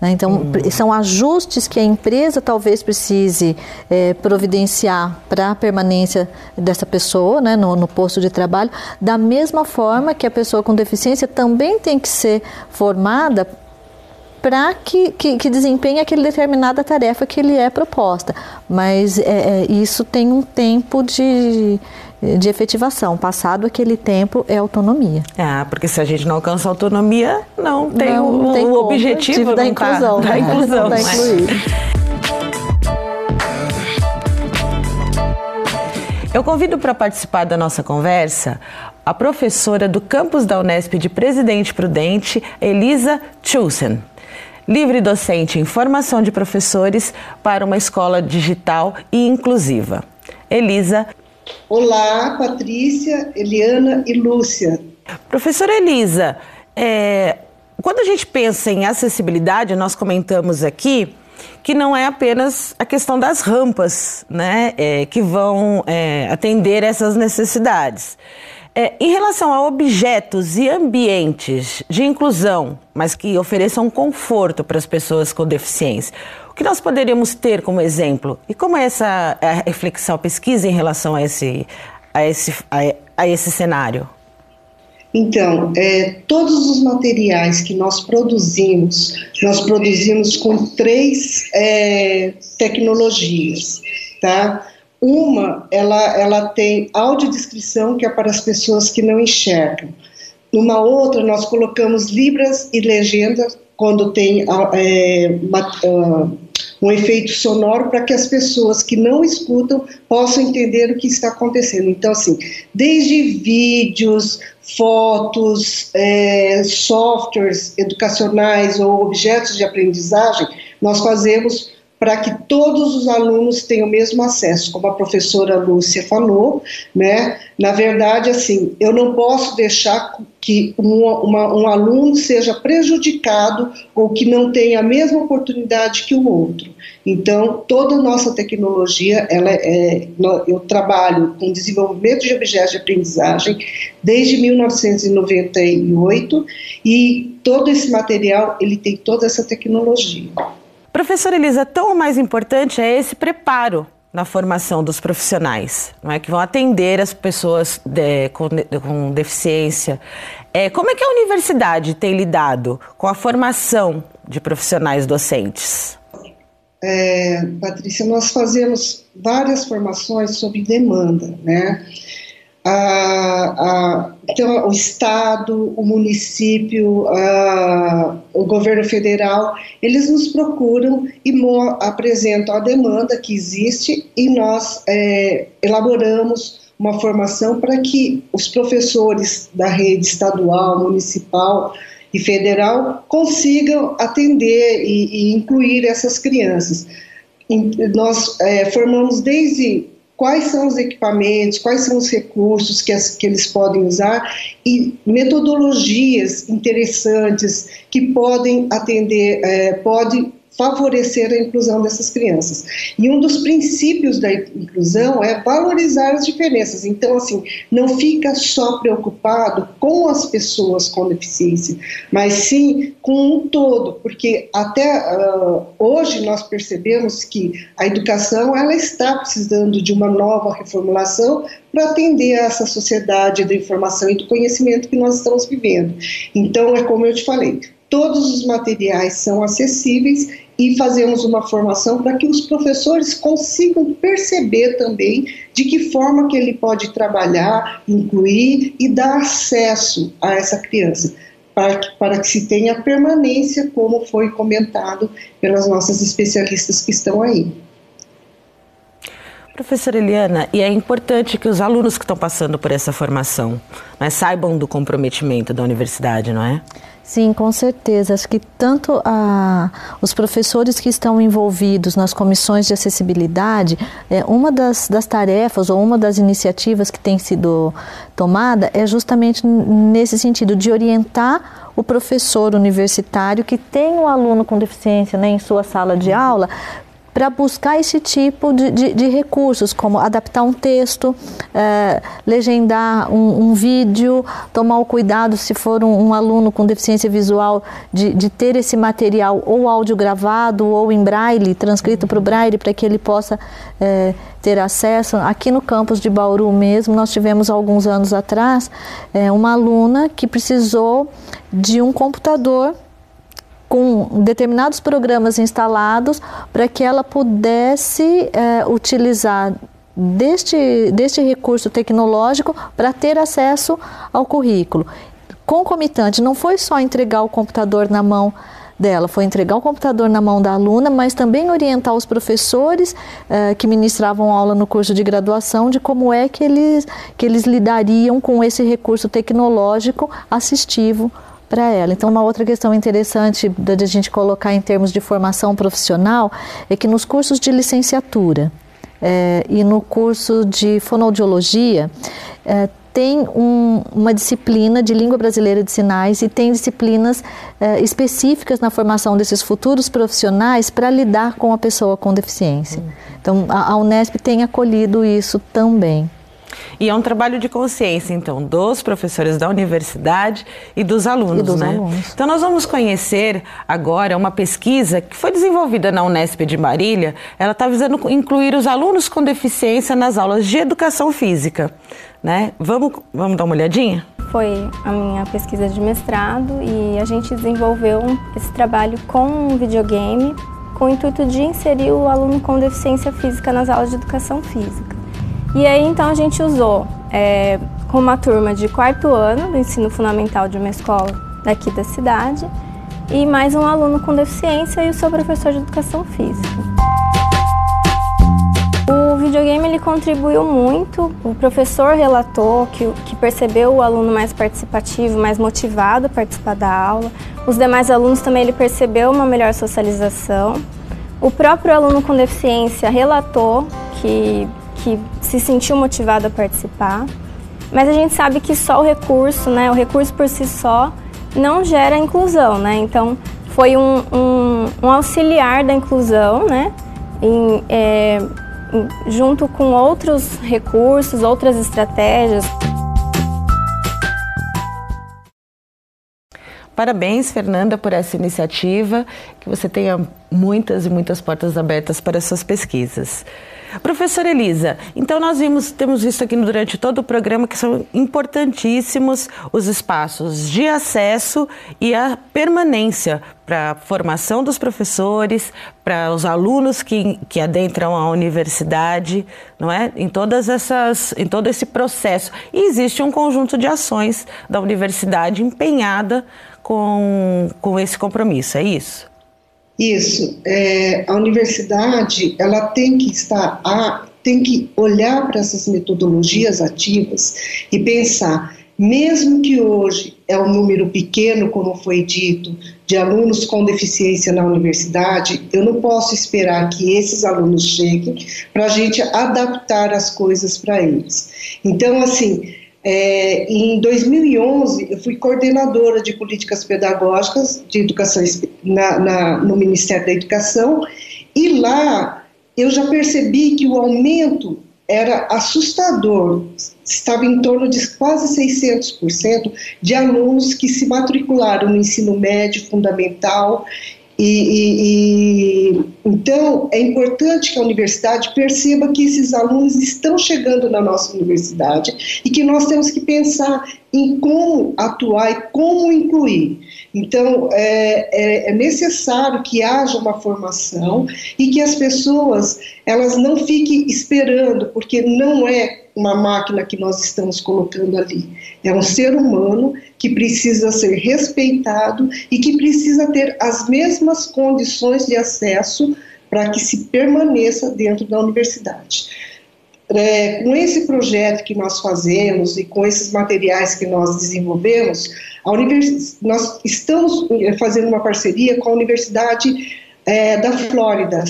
[0.00, 0.10] Né?
[0.10, 0.70] Então, uhum.
[0.70, 3.56] são ajustes que a empresa talvez precise
[3.90, 9.64] é, providenciar para a permanência dessa pessoa né, no, no, posto de trabalho, da mesma
[9.64, 13.46] forma que a pessoa com deficiência também tem que ser formada
[14.40, 18.34] para que, que, que, desempenhe aquela determinada tarefa que lhe é proposta.
[18.68, 19.22] Mas é,
[19.62, 21.80] é, isso tem um tempo de,
[22.22, 23.16] de efetivação.
[23.16, 25.22] Passado aquele tempo é autonomia.
[25.36, 29.54] Ah, porque se a gente não alcança autonomia, não tem não, o, tem o objetivo
[29.54, 30.20] da tá inclusão.
[30.20, 30.88] Tá, da inclusão.
[30.88, 31.64] da incluir.
[36.34, 38.60] Eu convido para participar da nossa conversa
[39.04, 44.02] a professora do campus da Unesp de Presidente Prudente, Elisa Chulsen
[44.68, 50.04] livre docente em formação de professores para uma escola digital e inclusiva.
[50.50, 51.06] Elisa.
[51.68, 54.80] Olá, Patrícia, Eliana e Lúcia.
[55.28, 56.36] Professora Elisa,
[56.74, 57.38] é,
[57.82, 61.14] quando a gente pensa em acessibilidade, nós comentamos aqui
[61.62, 67.16] que não é apenas a questão das rampas né, é, que vão é, atender essas
[67.16, 68.16] necessidades.
[68.74, 74.86] É, em relação a objetos e ambientes de inclusão, mas que ofereçam conforto para as
[74.86, 76.14] pessoas com deficiência,
[76.58, 78.36] que nós poderíamos ter como exemplo?
[78.48, 81.64] E como é essa reflexão, pesquisa em relação a esse,
[82.12, 82.52] a esse,
[83.16, 84.08] a, esse cenário?
[85.14, 93.80] Então, é, todos os materiais que nós produzimos, nós produzimos com três é, tecnologias,
[94.20, 94.66] tá?
[95.00, 99.90] Uma, ela, ela tem audiodescrição, que é para as pessoas que não enxergam.
[100.52, 105.38] Numa outra, nós colocamos libras e legendas quando tem é,
[105.84, 106.38] uh,
[106.80, 111.28] um efeito sonoro para que as pessoas que não escutam possam entender o que está
[111.28, 111.88] acontecendo.
[111.88, 112.38] Então, assim,
[112.74, 114.40] desde vídeos,
[114.76, 120.46] fotos, é, softwares educacionais ou objetos de aprendizagem,
[120.80, 126.04] nós fazemos para que todos os alunos tenham o mesmo acesso, como a professora Lúcia
[126.04, 126.62] falou,
[126.94, 127.40] né?
[127.58, 134.10] Na verdade, assim, eu não posso deixar que um, uma, um aluno seja prejudicado ou
[134.10, 136.72] que não tenha a mesma oportunidade que o outro.
[137.04, 140.06] Então, toda a nossa tecnologia, ela é,
[140.46, 143.58] eu trabalho com desenvolvimento de objetos de aprendizagem
[144.02, 146.46] desde 1998
[146.84, 150.30] e todo esse material, ele tem toda essa tecnologia.
[150.98, 156.28] Professora Elisa, tão mais importante é esse preparo na formação dos profissionais, não é que
[156.28, 158.48] vão atender as pessoas de, com,
[158.82, 160.00] com, deficiência.
[160.52, 165.96] É, como é que a universidade tem lidado com a formação de profissionais docentes?
[166.82, 171.86] É, Patrícia, nós fazemos várias formações sobre demanda, né?
[172.64, 181.32] A, a, então, o Estado, o município, a, o governo federal, eles nos procuram e
[181.80, 189.48] apresentam a demanda que existe e nós é, elaboramos uma formação para que os professores
[189.54, 191.74] da rede estadual, municipal
[192.12, 196.86] e federal consigam atender e, e incluir essas crianças.
[197.94, 199.86] Nós é, formamos desde
[200.18, 204.98] quais são os equipamentos, quais são os recursos que, as, que eles podem usar e
[205.06, 212.92] metodologias interessantes que podem atender, é, pode favorecer a inclusão dessas crianças.
[212.98, 216.84] E um dos princípios da inclusão é valorizar as diferenças.
[216.84, 221.78] Então, assim, não fica só preocupado com as pessoas com deficiência,
[222.10, 228.74] mas sim com um todo, porque até uh, hoje nós percebemos que a educação ela
[228.74, 234.26] está precisando de uma nova reformulação para atender a essa sociedade da informação e do
[234.26, 235.94] conhecimento que nós estamos vivendo.
[236.34, 242.02] Então, é como eu te falei, todos os materiais são acessíveis e fazemos uma formação
[242.02, 248.74] para que os professores consigam perceber também de que forma que ele pode trabalhar, incluir
[248.78, 251.14] e dar acesso a essa criança,
[251.54, 255.08] para que, para que se tenha permanência, como foi comentado
[255.40, 257.52] pelas nossas especialistas que estão aí.
[259.54, 263.60] Professora Eliana, e é importante que os alunos que estão passando por essa formação
[263.98, 266.62] né, saibam do comprometimento da universidade, não é?
[267.08, 268.12] Sim, com certeza.
[268.12, 273.78] Acho que tanto a, os professores que estão envolvidos nas comissões de acessibilidade,
[274.10, 277.72] é, uma das, das tarefas ou uma das iniciativas que tem sido
[278.14, 284.58] tomada é justamente nesse sentido de orientar o professor universitário que tem um aluno com
[284.58, 286.46] deficiência né, em sua sala de aula
[287.18, 291.16] para buscar esse tipo de, de, de, recursos, como adaptar um texto,
[291.52, 297.10] é, legendar um, um, vídeo, tomar o cuidado, se for um, um aluno com deficiência
[297.10, 302.22] visual, de, de, ter esse material ou áudio gravado ou em braille, transcrito para o
[302.22, 303.36] braille, para que ele possa
[303.80, 305.16] é, ter acesso.
[305.16, 308.70] Aqui no campus de Bauru mesmo, nós tivemos alguns anos atrás
[309.12, 311.10] é, uma aluna que precisou
[311.52, 312.76] de um computador
[313.68, 316.20] com determinados programas instalados
[316.52, 319.52] para que ela pudesse é, utilizar
[319.94, 323.78] deste, deste recurso tecnológico para ter acesso
[324.12, 324.86] ao currículo.
[325.44, 328.32] Concomitante, não foi só entregar o computador na mão
[328.78, 332.94] dela, foi entregar o computador na mão da aluna, mas também orientar os professores
[333.28, 337.44] eh, que ministravam aula no curso de graduação de como é que eles, que eles
[337.44, 341.10] lidariam com esse recurso tecnológico assistivo
[341.48, 341.92] para ela.
[341.92, 346.30] Então, uma outra questão interessante da gente colocar em termos de formação profissional
[346.68, 348.52] é que nos cursos de licenciatura
[349.00, 351.90] é, e no curso de fonoaudiologia
[352.44, 357.22] é, tem um, uma disciplina de língua brasileira de sinais e tem disciplinas
[357.60, 362.82] é, específicas na formação desses futuros profissionais para lidar com a pessoa com deficiência.
[363.20, 366.10] Então, a, a Unesp tem acolhido isso também.
[366.78, 370.46] E é um trabalho de consciência, então, dos professores da universidade
[370.76, 371.68] e dos alunos, e dos né?
[371.68, 372.12] Alunos.
[372.12, 377.14] Então, nós vamos conhecer agora uma pesquisa que foi desenvolvida na Unesp de Marília.
[377.38, 381.72] Ela está visando incluir os alunos com deficiência nas aulas de educação física,
[382.22, 382.52] né?
[382.58, 384.06] Vamos, vamos dar uma olhadinha?
[384.30, 388.02] Foi a minha pesquisa de mestrado e a gente desenvolveu
[388.36, 390.34] esse trabalho com um videogame
[390.78, 394.96] com o intuito de inserir o aluno com deficiência física nas aulas de educação física.
[395.54, 399.88] E aí então a gente usou é, com uma turma de quarto ano do ensino
[399.88, 401.10] fundamental de uma escola
[401.42, 402.46] daqui da cidade
[403.10, 406.48] e mais um aluno com deficiência e o seu professor de educação física.
[408.90, 411.14] O videogame ele contribuiu muito.
[411.24, 416.72] O professor relatou que, que percebeu o aluno mais participativo, mais motivado a participar da
[416.72, 417.10] aula.
[417.46, 420.60] Os demais alunos também ele percebeu uma melhor socialização.
[421.20, 423.66] O próprio aluno com deficiência relatou
[424.00, 424.46] que
[424.82, 427.06] que se sentiu motivado a participar.
[427.70, 430.92] Mas a gente sabe que só o recurso, né, o recurso por si só,
[431.36, 432.76] não gera inclusão, né?
[432.76, 433.16] Então,
[433.48, 436.72] foi um, um, um auxiliar da inclusão, né?
[437.20, 438.18] Em, é,
[439.08, 442.44] junto com outros recursos, outras estratégias.
[446.74, 449.04] Parabéns, Fernanda, por essa iniciativa.
[449.40, 450.00] Que você tenha
[450.30, 453.26] muitas e muitas portas abertas para suas pesquisas.
[453.82, 459.28] Professora Elisa, então nós vimos, temos visto aqui durante todo o programa que são importantíssimos
[459.52, 461.48] os espaços de acesso
[461.80, 465.52] e a permanência para a formação dos professores,
[465.82, 469.26] para os alunos que, que adentram a universidade,
[469.58, 469.90] não é?
[469.96, 472.30] Em todas essas, em todo esse processo.
[472.52, 476.26] E existe um conjunto de ações da universidade empenhada
[476.62, 479.07] com, com esse compromisso, é isso?
[479.78, 480.38] Isso.
[480.44, 487.66] É, a universidade ela tem que estar a, tem que olhar para essas metodologias ativas
[487.70, 492.56] e pensar, mesmo que hoje é um número pequeno, como foi dito,
[492.86, 498.66] de alunos com deficiência na universidade, eu não posso esperar que esses alunos cheguem para
[498.66, 501.58] a gente adaptar as coisas para eles.
[501.64, 502.54] Então, assim,
[502.90, 508.24] é, em 2011, eu fui coordenadora de políticas pedagógicas de educação
[508.64, 510.80] na, na, no Ministério da Educação,
[511.36, 512.26] e lá
[512.56, 514.58] eu já percebi que o aumento
[514.88, 516.46] era assustador,
[516.82, 523.66] estava em torno de quase 600% de alunos que se matricularam no ensino médio fundamental
[524.18, 530.68] e, e, e, então é importante que a universidade perceba que esses alunos estão chegando
[530.68, 536.60] na nossa universidade e que nós temos que pensar em como atuar e como incluir.
[536.94, 541.06] Então é, é, é necessário que haja uma formação
[541.38, 547.02] e que as pessoas elas não fiquem esperando, porque não é uma máquina que nós
[547.02, 548.28] estamos colocando ali.
[548.62, 555.06] É um ser humano que precisa ser respeitado e que precisa ter as mesmas condições
[555.06, 555.96] de acesso
[556.30, 559.08] para que se permaneça dentro da universidade.
[559.90, 565.08] É, com esse projeto que nós fazemos e com esses materiais que nós desenvolvemos,
[566.20, 569.78] nós estamos é, fazendo uma parceria com a Universidade
[570.08, 571.22] é, da Flórida,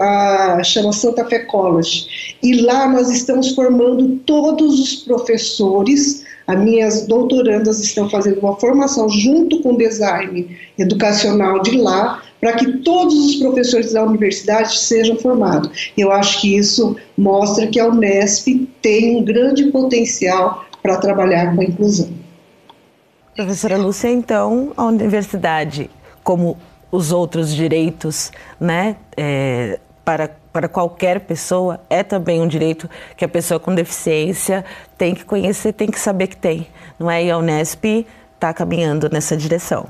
[0.00, 2.36] a, chama Santa Fe College.
[2.42, 9.08] E lá nós estamos formando todos os professores, as minhas doutorandas estão fazendo uma formação
[9.08, 15.16] junto com o design educacional de lá, para que todos os professores da universidade sejam
[15.16, 15.90] formados.
[15.98, 21.60] Eu acho que isso mostra que a Unesp tem um grande potencial para trabalhar com
[21.60, 22.08] a inclusão.
[23.34, 25.90] Professora Lúcia, então, a universidade,
[26.22, 26.56] como
[26.92, 28.30] os outros direitos,
[28.60, 34.64] né, é, para, para qualquer pessoa, é também um direito que a pessoa com deficiência
[34.96, 37.24] tem que conhecer, tem que saber que tem, não é?
[37.24, 39.88] E a Unesp está caminhando nessa direção.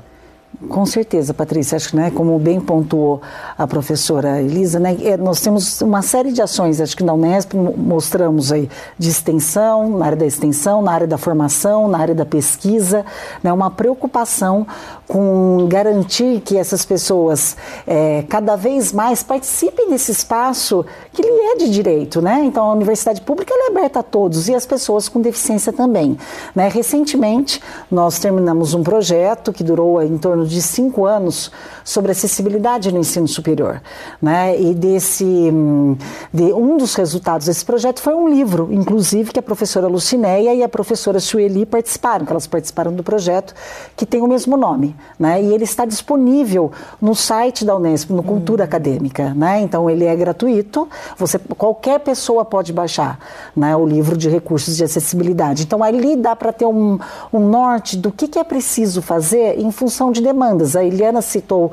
[0.69, 1.75] Com certeza, Patrícia.
[1.75, 3.21] Acho que, né, como bem pontuou
[3.55, 7.53] a professora Elisa, né, é, nós temos uma série de ações, acho que na Unesp
[7.53, 12.25] mostramos aí de extensão, na área da extensão, na área da formação, na área da
[12.25, 13.05] pesquisa,
[13.43, 14.65] né, uma preocupação
[15.07, 17.55] com garantir que essas pessoas
[17.85, 20.83] é, cada vez mais participem desse espaço
[21.13, 22.43] que lhe é de direito, né?
[22.43, 26.17] Então a universidade pública é aberta a todos e as pessoas com deficiência também.
[26.53, 26.67] Né?
[26.67, 31.51] Recentemente nós terminamos um projeto que durou em torno de cinco anos
[31.83, 33.81] sobre acessibilidade no ensino superior,
[34.21, 34.59] né?
[34.59, 35.25] E desse
[36.33, 40.63] de um dos resultados desse projeto foi um livro, inclusive que a professora Lucinéia e
[40.63, 43.53] a professora Sueli participaram, que elas participaram do projeto
[43.95, 45.41] que tem o mesmo nome né?
[45.41, 46.71] E ele está disponível
[47.01, 48.67] no site da Unesp, no Cultura uhum.
[48.67, 49.61] Acadêmica, né?
[49.61, 50.87] Então ele é gratuito,
[51.17, 53.19] você qualquer pessoa pode baixar,
[53.55, 53.75] né?
[53.75, 55.63] O livro de recursos de acessibilidade.
[55.63, 56.99] Então ali dá para ter um,
[57.33, 60.75] um norte do que, que é preciso fazer em função de demandas.
[60.75, 61.71] A Eliana citou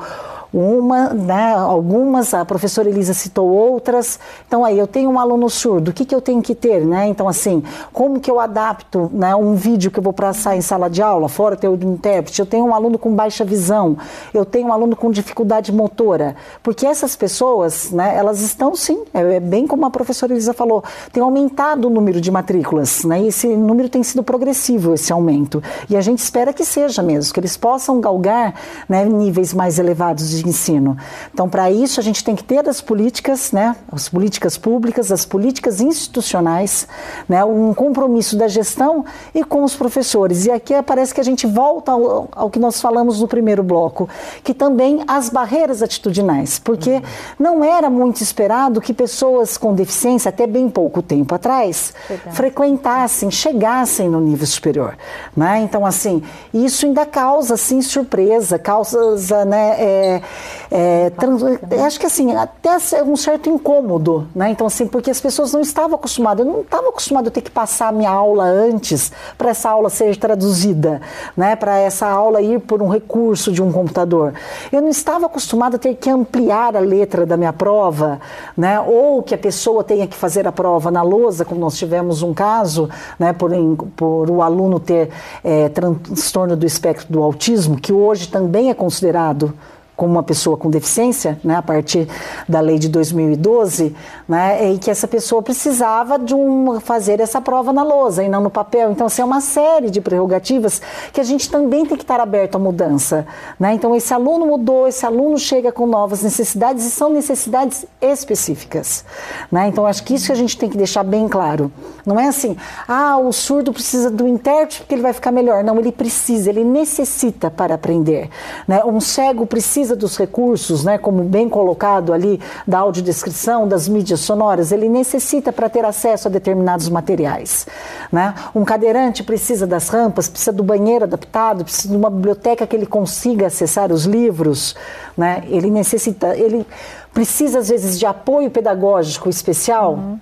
[0.55, 4.21] uma, né, algumas, a professora Elisa citou outras.
[4.47, 6.87] Então, aí, eu tenho um aluno surdo, o que, que eu tenho que ter?
[6.87, 7.09] Né?
[7.09, 7.61] Então, assim,
[7.93, 11.29] como que eu adapto né, um vídeo que eu vou passar em sala de aula,
[11.29, 12.39] fora ter o intérprete?
[12.39, 13.97] Eu tenho um aluno com baixa visão,
[14.33, 16.37] eu tenho um aluno com dificuldade motora.
[16.63, 20.85] Porque essas pessoas, né, elas estão sim, é, é bem como a professora Elisa falou,
[21.13, 25.61] tem aumentado o número de matrículas, né, e esse número tem sido progressivo, esse aumento.
[25.91, 28.55] E a gente espera que seja mesmo, que eles possam galgar
[28.89, 30.97] né, níveis mais elevados de ensino.
[31.33, 35.25] Então, para isso, a gente tem que ter as políticas, né, as políticas públicas, as
[35.25, 36.87] políticas institucionais,
[37.29, 40.47] né, um compromisso da gestão e com os professores.
[40.47, 44.09] E aqui parece que a gente volta ao, ao que nós falamos no primeiro bloco,
[44.43, 47.03] que também as barreiras atitudinais, porque uhum.
[47.39, 52.37] não era muito esperado que pessoas com deficiência, até bem pouco tempo atrás, Verdade.
[52.37, 54.97] frequentassem, chegassem no nível superior.
[55.37, 55.61] Né?
[55.63, 56.23] Então, assim,
[56.53, 60.23] isso ainda causa, assim, surpresa, causa, né, é,
[60.71, 61.43] é, trans,
[61.87, 64.51] acho que assim, até um certo incômodo, né?
[64.51, 67.51] Então, assim, porque as pessoas não estavam acostumadas, eu não estava acostumado a ter que
[67.51, 71.01] passar a minha aula antes para essa aula ser traduzida,
[71.37, 71.55] né?
[71.55, 74.35] Para essa aula ir por um recurso de um computador.
[74.73, 78.21] Eu não estava acostumado a ter que ampliar a letra da minha prova,
[78.57, 78.81] né?
[78.81, 82.35] Ou que a pessoa tenha que fazer a prova na lousa, como nós tivemos um
[82.35, 83.33] caso, né?
[83.33, 83.51] Por,
[83.97, 85.11] por o aluno ter
[85.43, 89.55] é, transtorno do espectro do autismo, que hoje também é considerado
[89.97, 92.09] como uma pessoa com deficiência, né, a partir
[92.49, 93.95] da lei de 2012,
[94.29, 98.41] né, e que essa pessoa precisava de um, fazer essa prova na lousa e não
[98.41, 98.91] no papel.
[98.91, 100.83] Então, assim, é uma série de prerrogativas
[101.13, 103.27] que a gente também tem que estar aberto à mudança.
[103.59, 103.75] Né?
[103.75, 109.05] Então, esse aluno mudou, esse aluno chega com novas necessidades e são necessidades específicas.
[109.51, 109.69] Né?
[109.69, 111.71] Então, acho que isso que a gente tem que deixar bem claro.
[112.05, 112.57] Não é assim,
[112.89, 115.63] ah, o surdo precisa do intérprete porque ele vai ficar melhor.
[115.63, 118.29] Não, ele precisa, ele necessita para aprender.
[118.67, 118.83] Né?
[118.85, 124.21] Um cego precisa precisa dos recursos, né, como bem colocado ali, da audiodescrição, das mídias
[124.21, 127.67] sonoras, ele necessita para ter acesso a determinados materiais.
[128.11, 128.35] Né?
[128.55, 132.87] Um cadeirante precisa das rampas, precisa do banheiro adaptado, precisa de uma biblioteca que ele
[132.87, 134.75] consiga acessar os livros.
[135.17, 135.45] Né?
[135.49, 136.67] Ele necessita, ele
[137.13, 139.95] precisa às vezes de apoio pedagógico especial.
[139.95, 140.19] Uhum.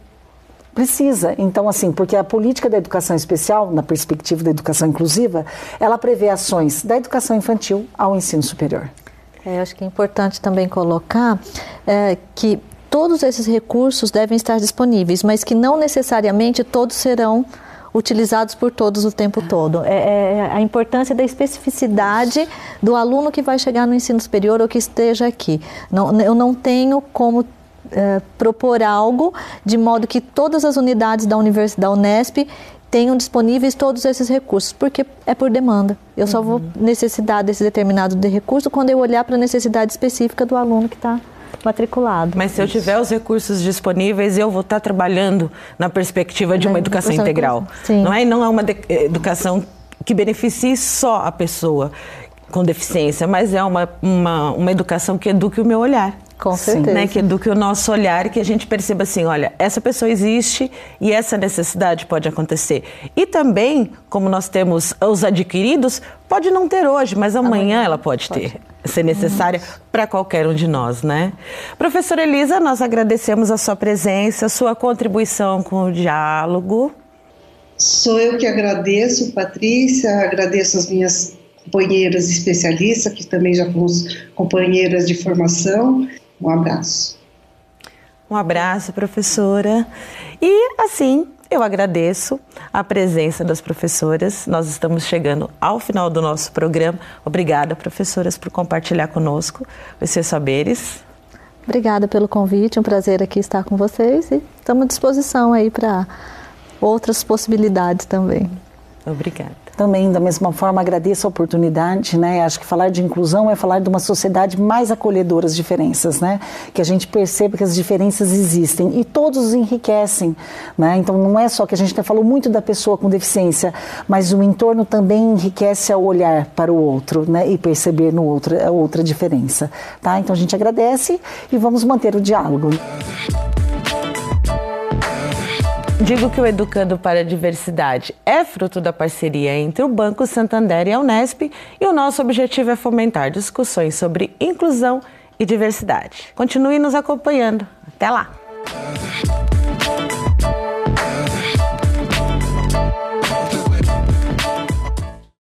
[0.74, 1.34] Precisa.
[1.36, 5.44] Então, assim, porque a política da educação especial, na perspectiva da educação inclusiva,
[5.78, 8.88] ela prevê ações da educação infantil ao ensino superior.
[9.44, 11.38] É, acho que é importante também colocar
[11.86, 17.44] é, que todos esses recursos devem estar disponíveis, mas que não necessariamente todos serão
[17.94, 19.84] utilizados por todos o tempo todo.
[19.84, 22.48] É, é, a importância da especificidade
[22.82, 25.60] do aluno que vai chegar no ensino superior ou que esteja aqui.
[25.90, 27.44] Não, eu não tenho como
[27.90, 29.34] é, propor algo
[29.64, 32.46] de modo que todas as unidades da Universidade da Unesp
[32.92, 35.96] tenham disponíveis todos esses recursos, porque é por demanda.
[36.14, 36.70] Eu só vou uhum.
[36.76, 40.96] necessitar desse determinado de recurso quando eu olhar para a necessidade específica do aluno que
[40.96, 41.18] está
[41.64, 42.32] matriculado.
[42.36, 46.68] Mas se eu tiver os recursos disponíveis, eu vou estar tá trabalhando na perspectiva de
[46.68, 47.66] uma educação integral.
[47.82, 48.02] Sim.
[48.02, 49.64] Não é, não é uma educação
[50.04, 51.92] que beneficie só a pessoa
[52.50, 56.14] com deficiência, mas é uma, uma, uma educação que eduque o meu olhar.
[56.42, 56.92] Com certeza.
[56.92, 60.10] Né, que, do que o nosso olhar, que a gente perceba assim, olha, essa pessoa
[60.10, 60.68] existe
[61.00, 62.82] e essa necessidade pode acontecer.
[63.14, 67.96] E também, como nós temos os adquiridos, pode não ter hoje, mas amanhã, amanhã ela
[67.96, 68.60] pode, pode ter.
[68.84, 69.80] Ser necessária uhum.
[69.92, 71.32] para qualquer um de nós, né?
[71.78, 76.92] Professora Elisa, nós agradecemos a sua presença, a sua contribuição com o diálogo.
[77.78, 85.06] Sou eu que agradeço, Patrícia, agradeço as minhas companheiras especialistas, que também já fomos companheiras
[85.06, 86.08] de formação.
[86.42, 87.18] Um abraço.
[88.28, 89.86] Um abraço, professora.
[90.40, 92.40] E assim, eu agradeço
[92.72, 94.46] a presença das professoras.
[94.46, 96.98] Nós estamos chegando ao final do nosso programa.
[97.24, 99.66] Obrigada, professoras, por compartilhar conosco
[100.00, 101.04] os seus saberes.
[101.64, 106.06] Obrigada pelo convite, um prazer aqui estar com vocês e estamos à disposição aí para
[106.80, 108.50] outras possibilidades também.
[109.06, 109.61] Obrigada.
[109.82, 112.44] Também, da mesma forma, agradeço a oportunidade, né?
[112.44, 116.38] Acho que falar de inclusão é falar de uma sociedade mais acolhedora às diferenças, né?
[116.72, 120.36] Que a gente perceba que as diferenças existem e todos enriquecem,
[120.78, 120.98] né?
[120.98, 123.74] Então, não é só que a gente até falou muito da pessoa com deficiência,
[124.06, 127.50] mas o entorno também enriquece ao olhar para o outro, né?
[127.50, 129.68] E perceber no outro outra diferença,
[130.00, 130.20] tá?
[130.20, 131.20] Então, a gente agradece
[131.50, 132.70] e vamos manter o diálogo.
[136.04, 140.88] Digo que o Educando para a Diversidade é fruto da parceria entre o Banco Santander
[140.88, 141.42] e a Unesp
[141.80, 145.00] e o nosso objetivo é fomentar discussões sobre inclusão
[145.38, 146.32] e diversidade.
[146.34, 147.64] Continue nos acompanhando.
[147.86, 148.30] Até lá!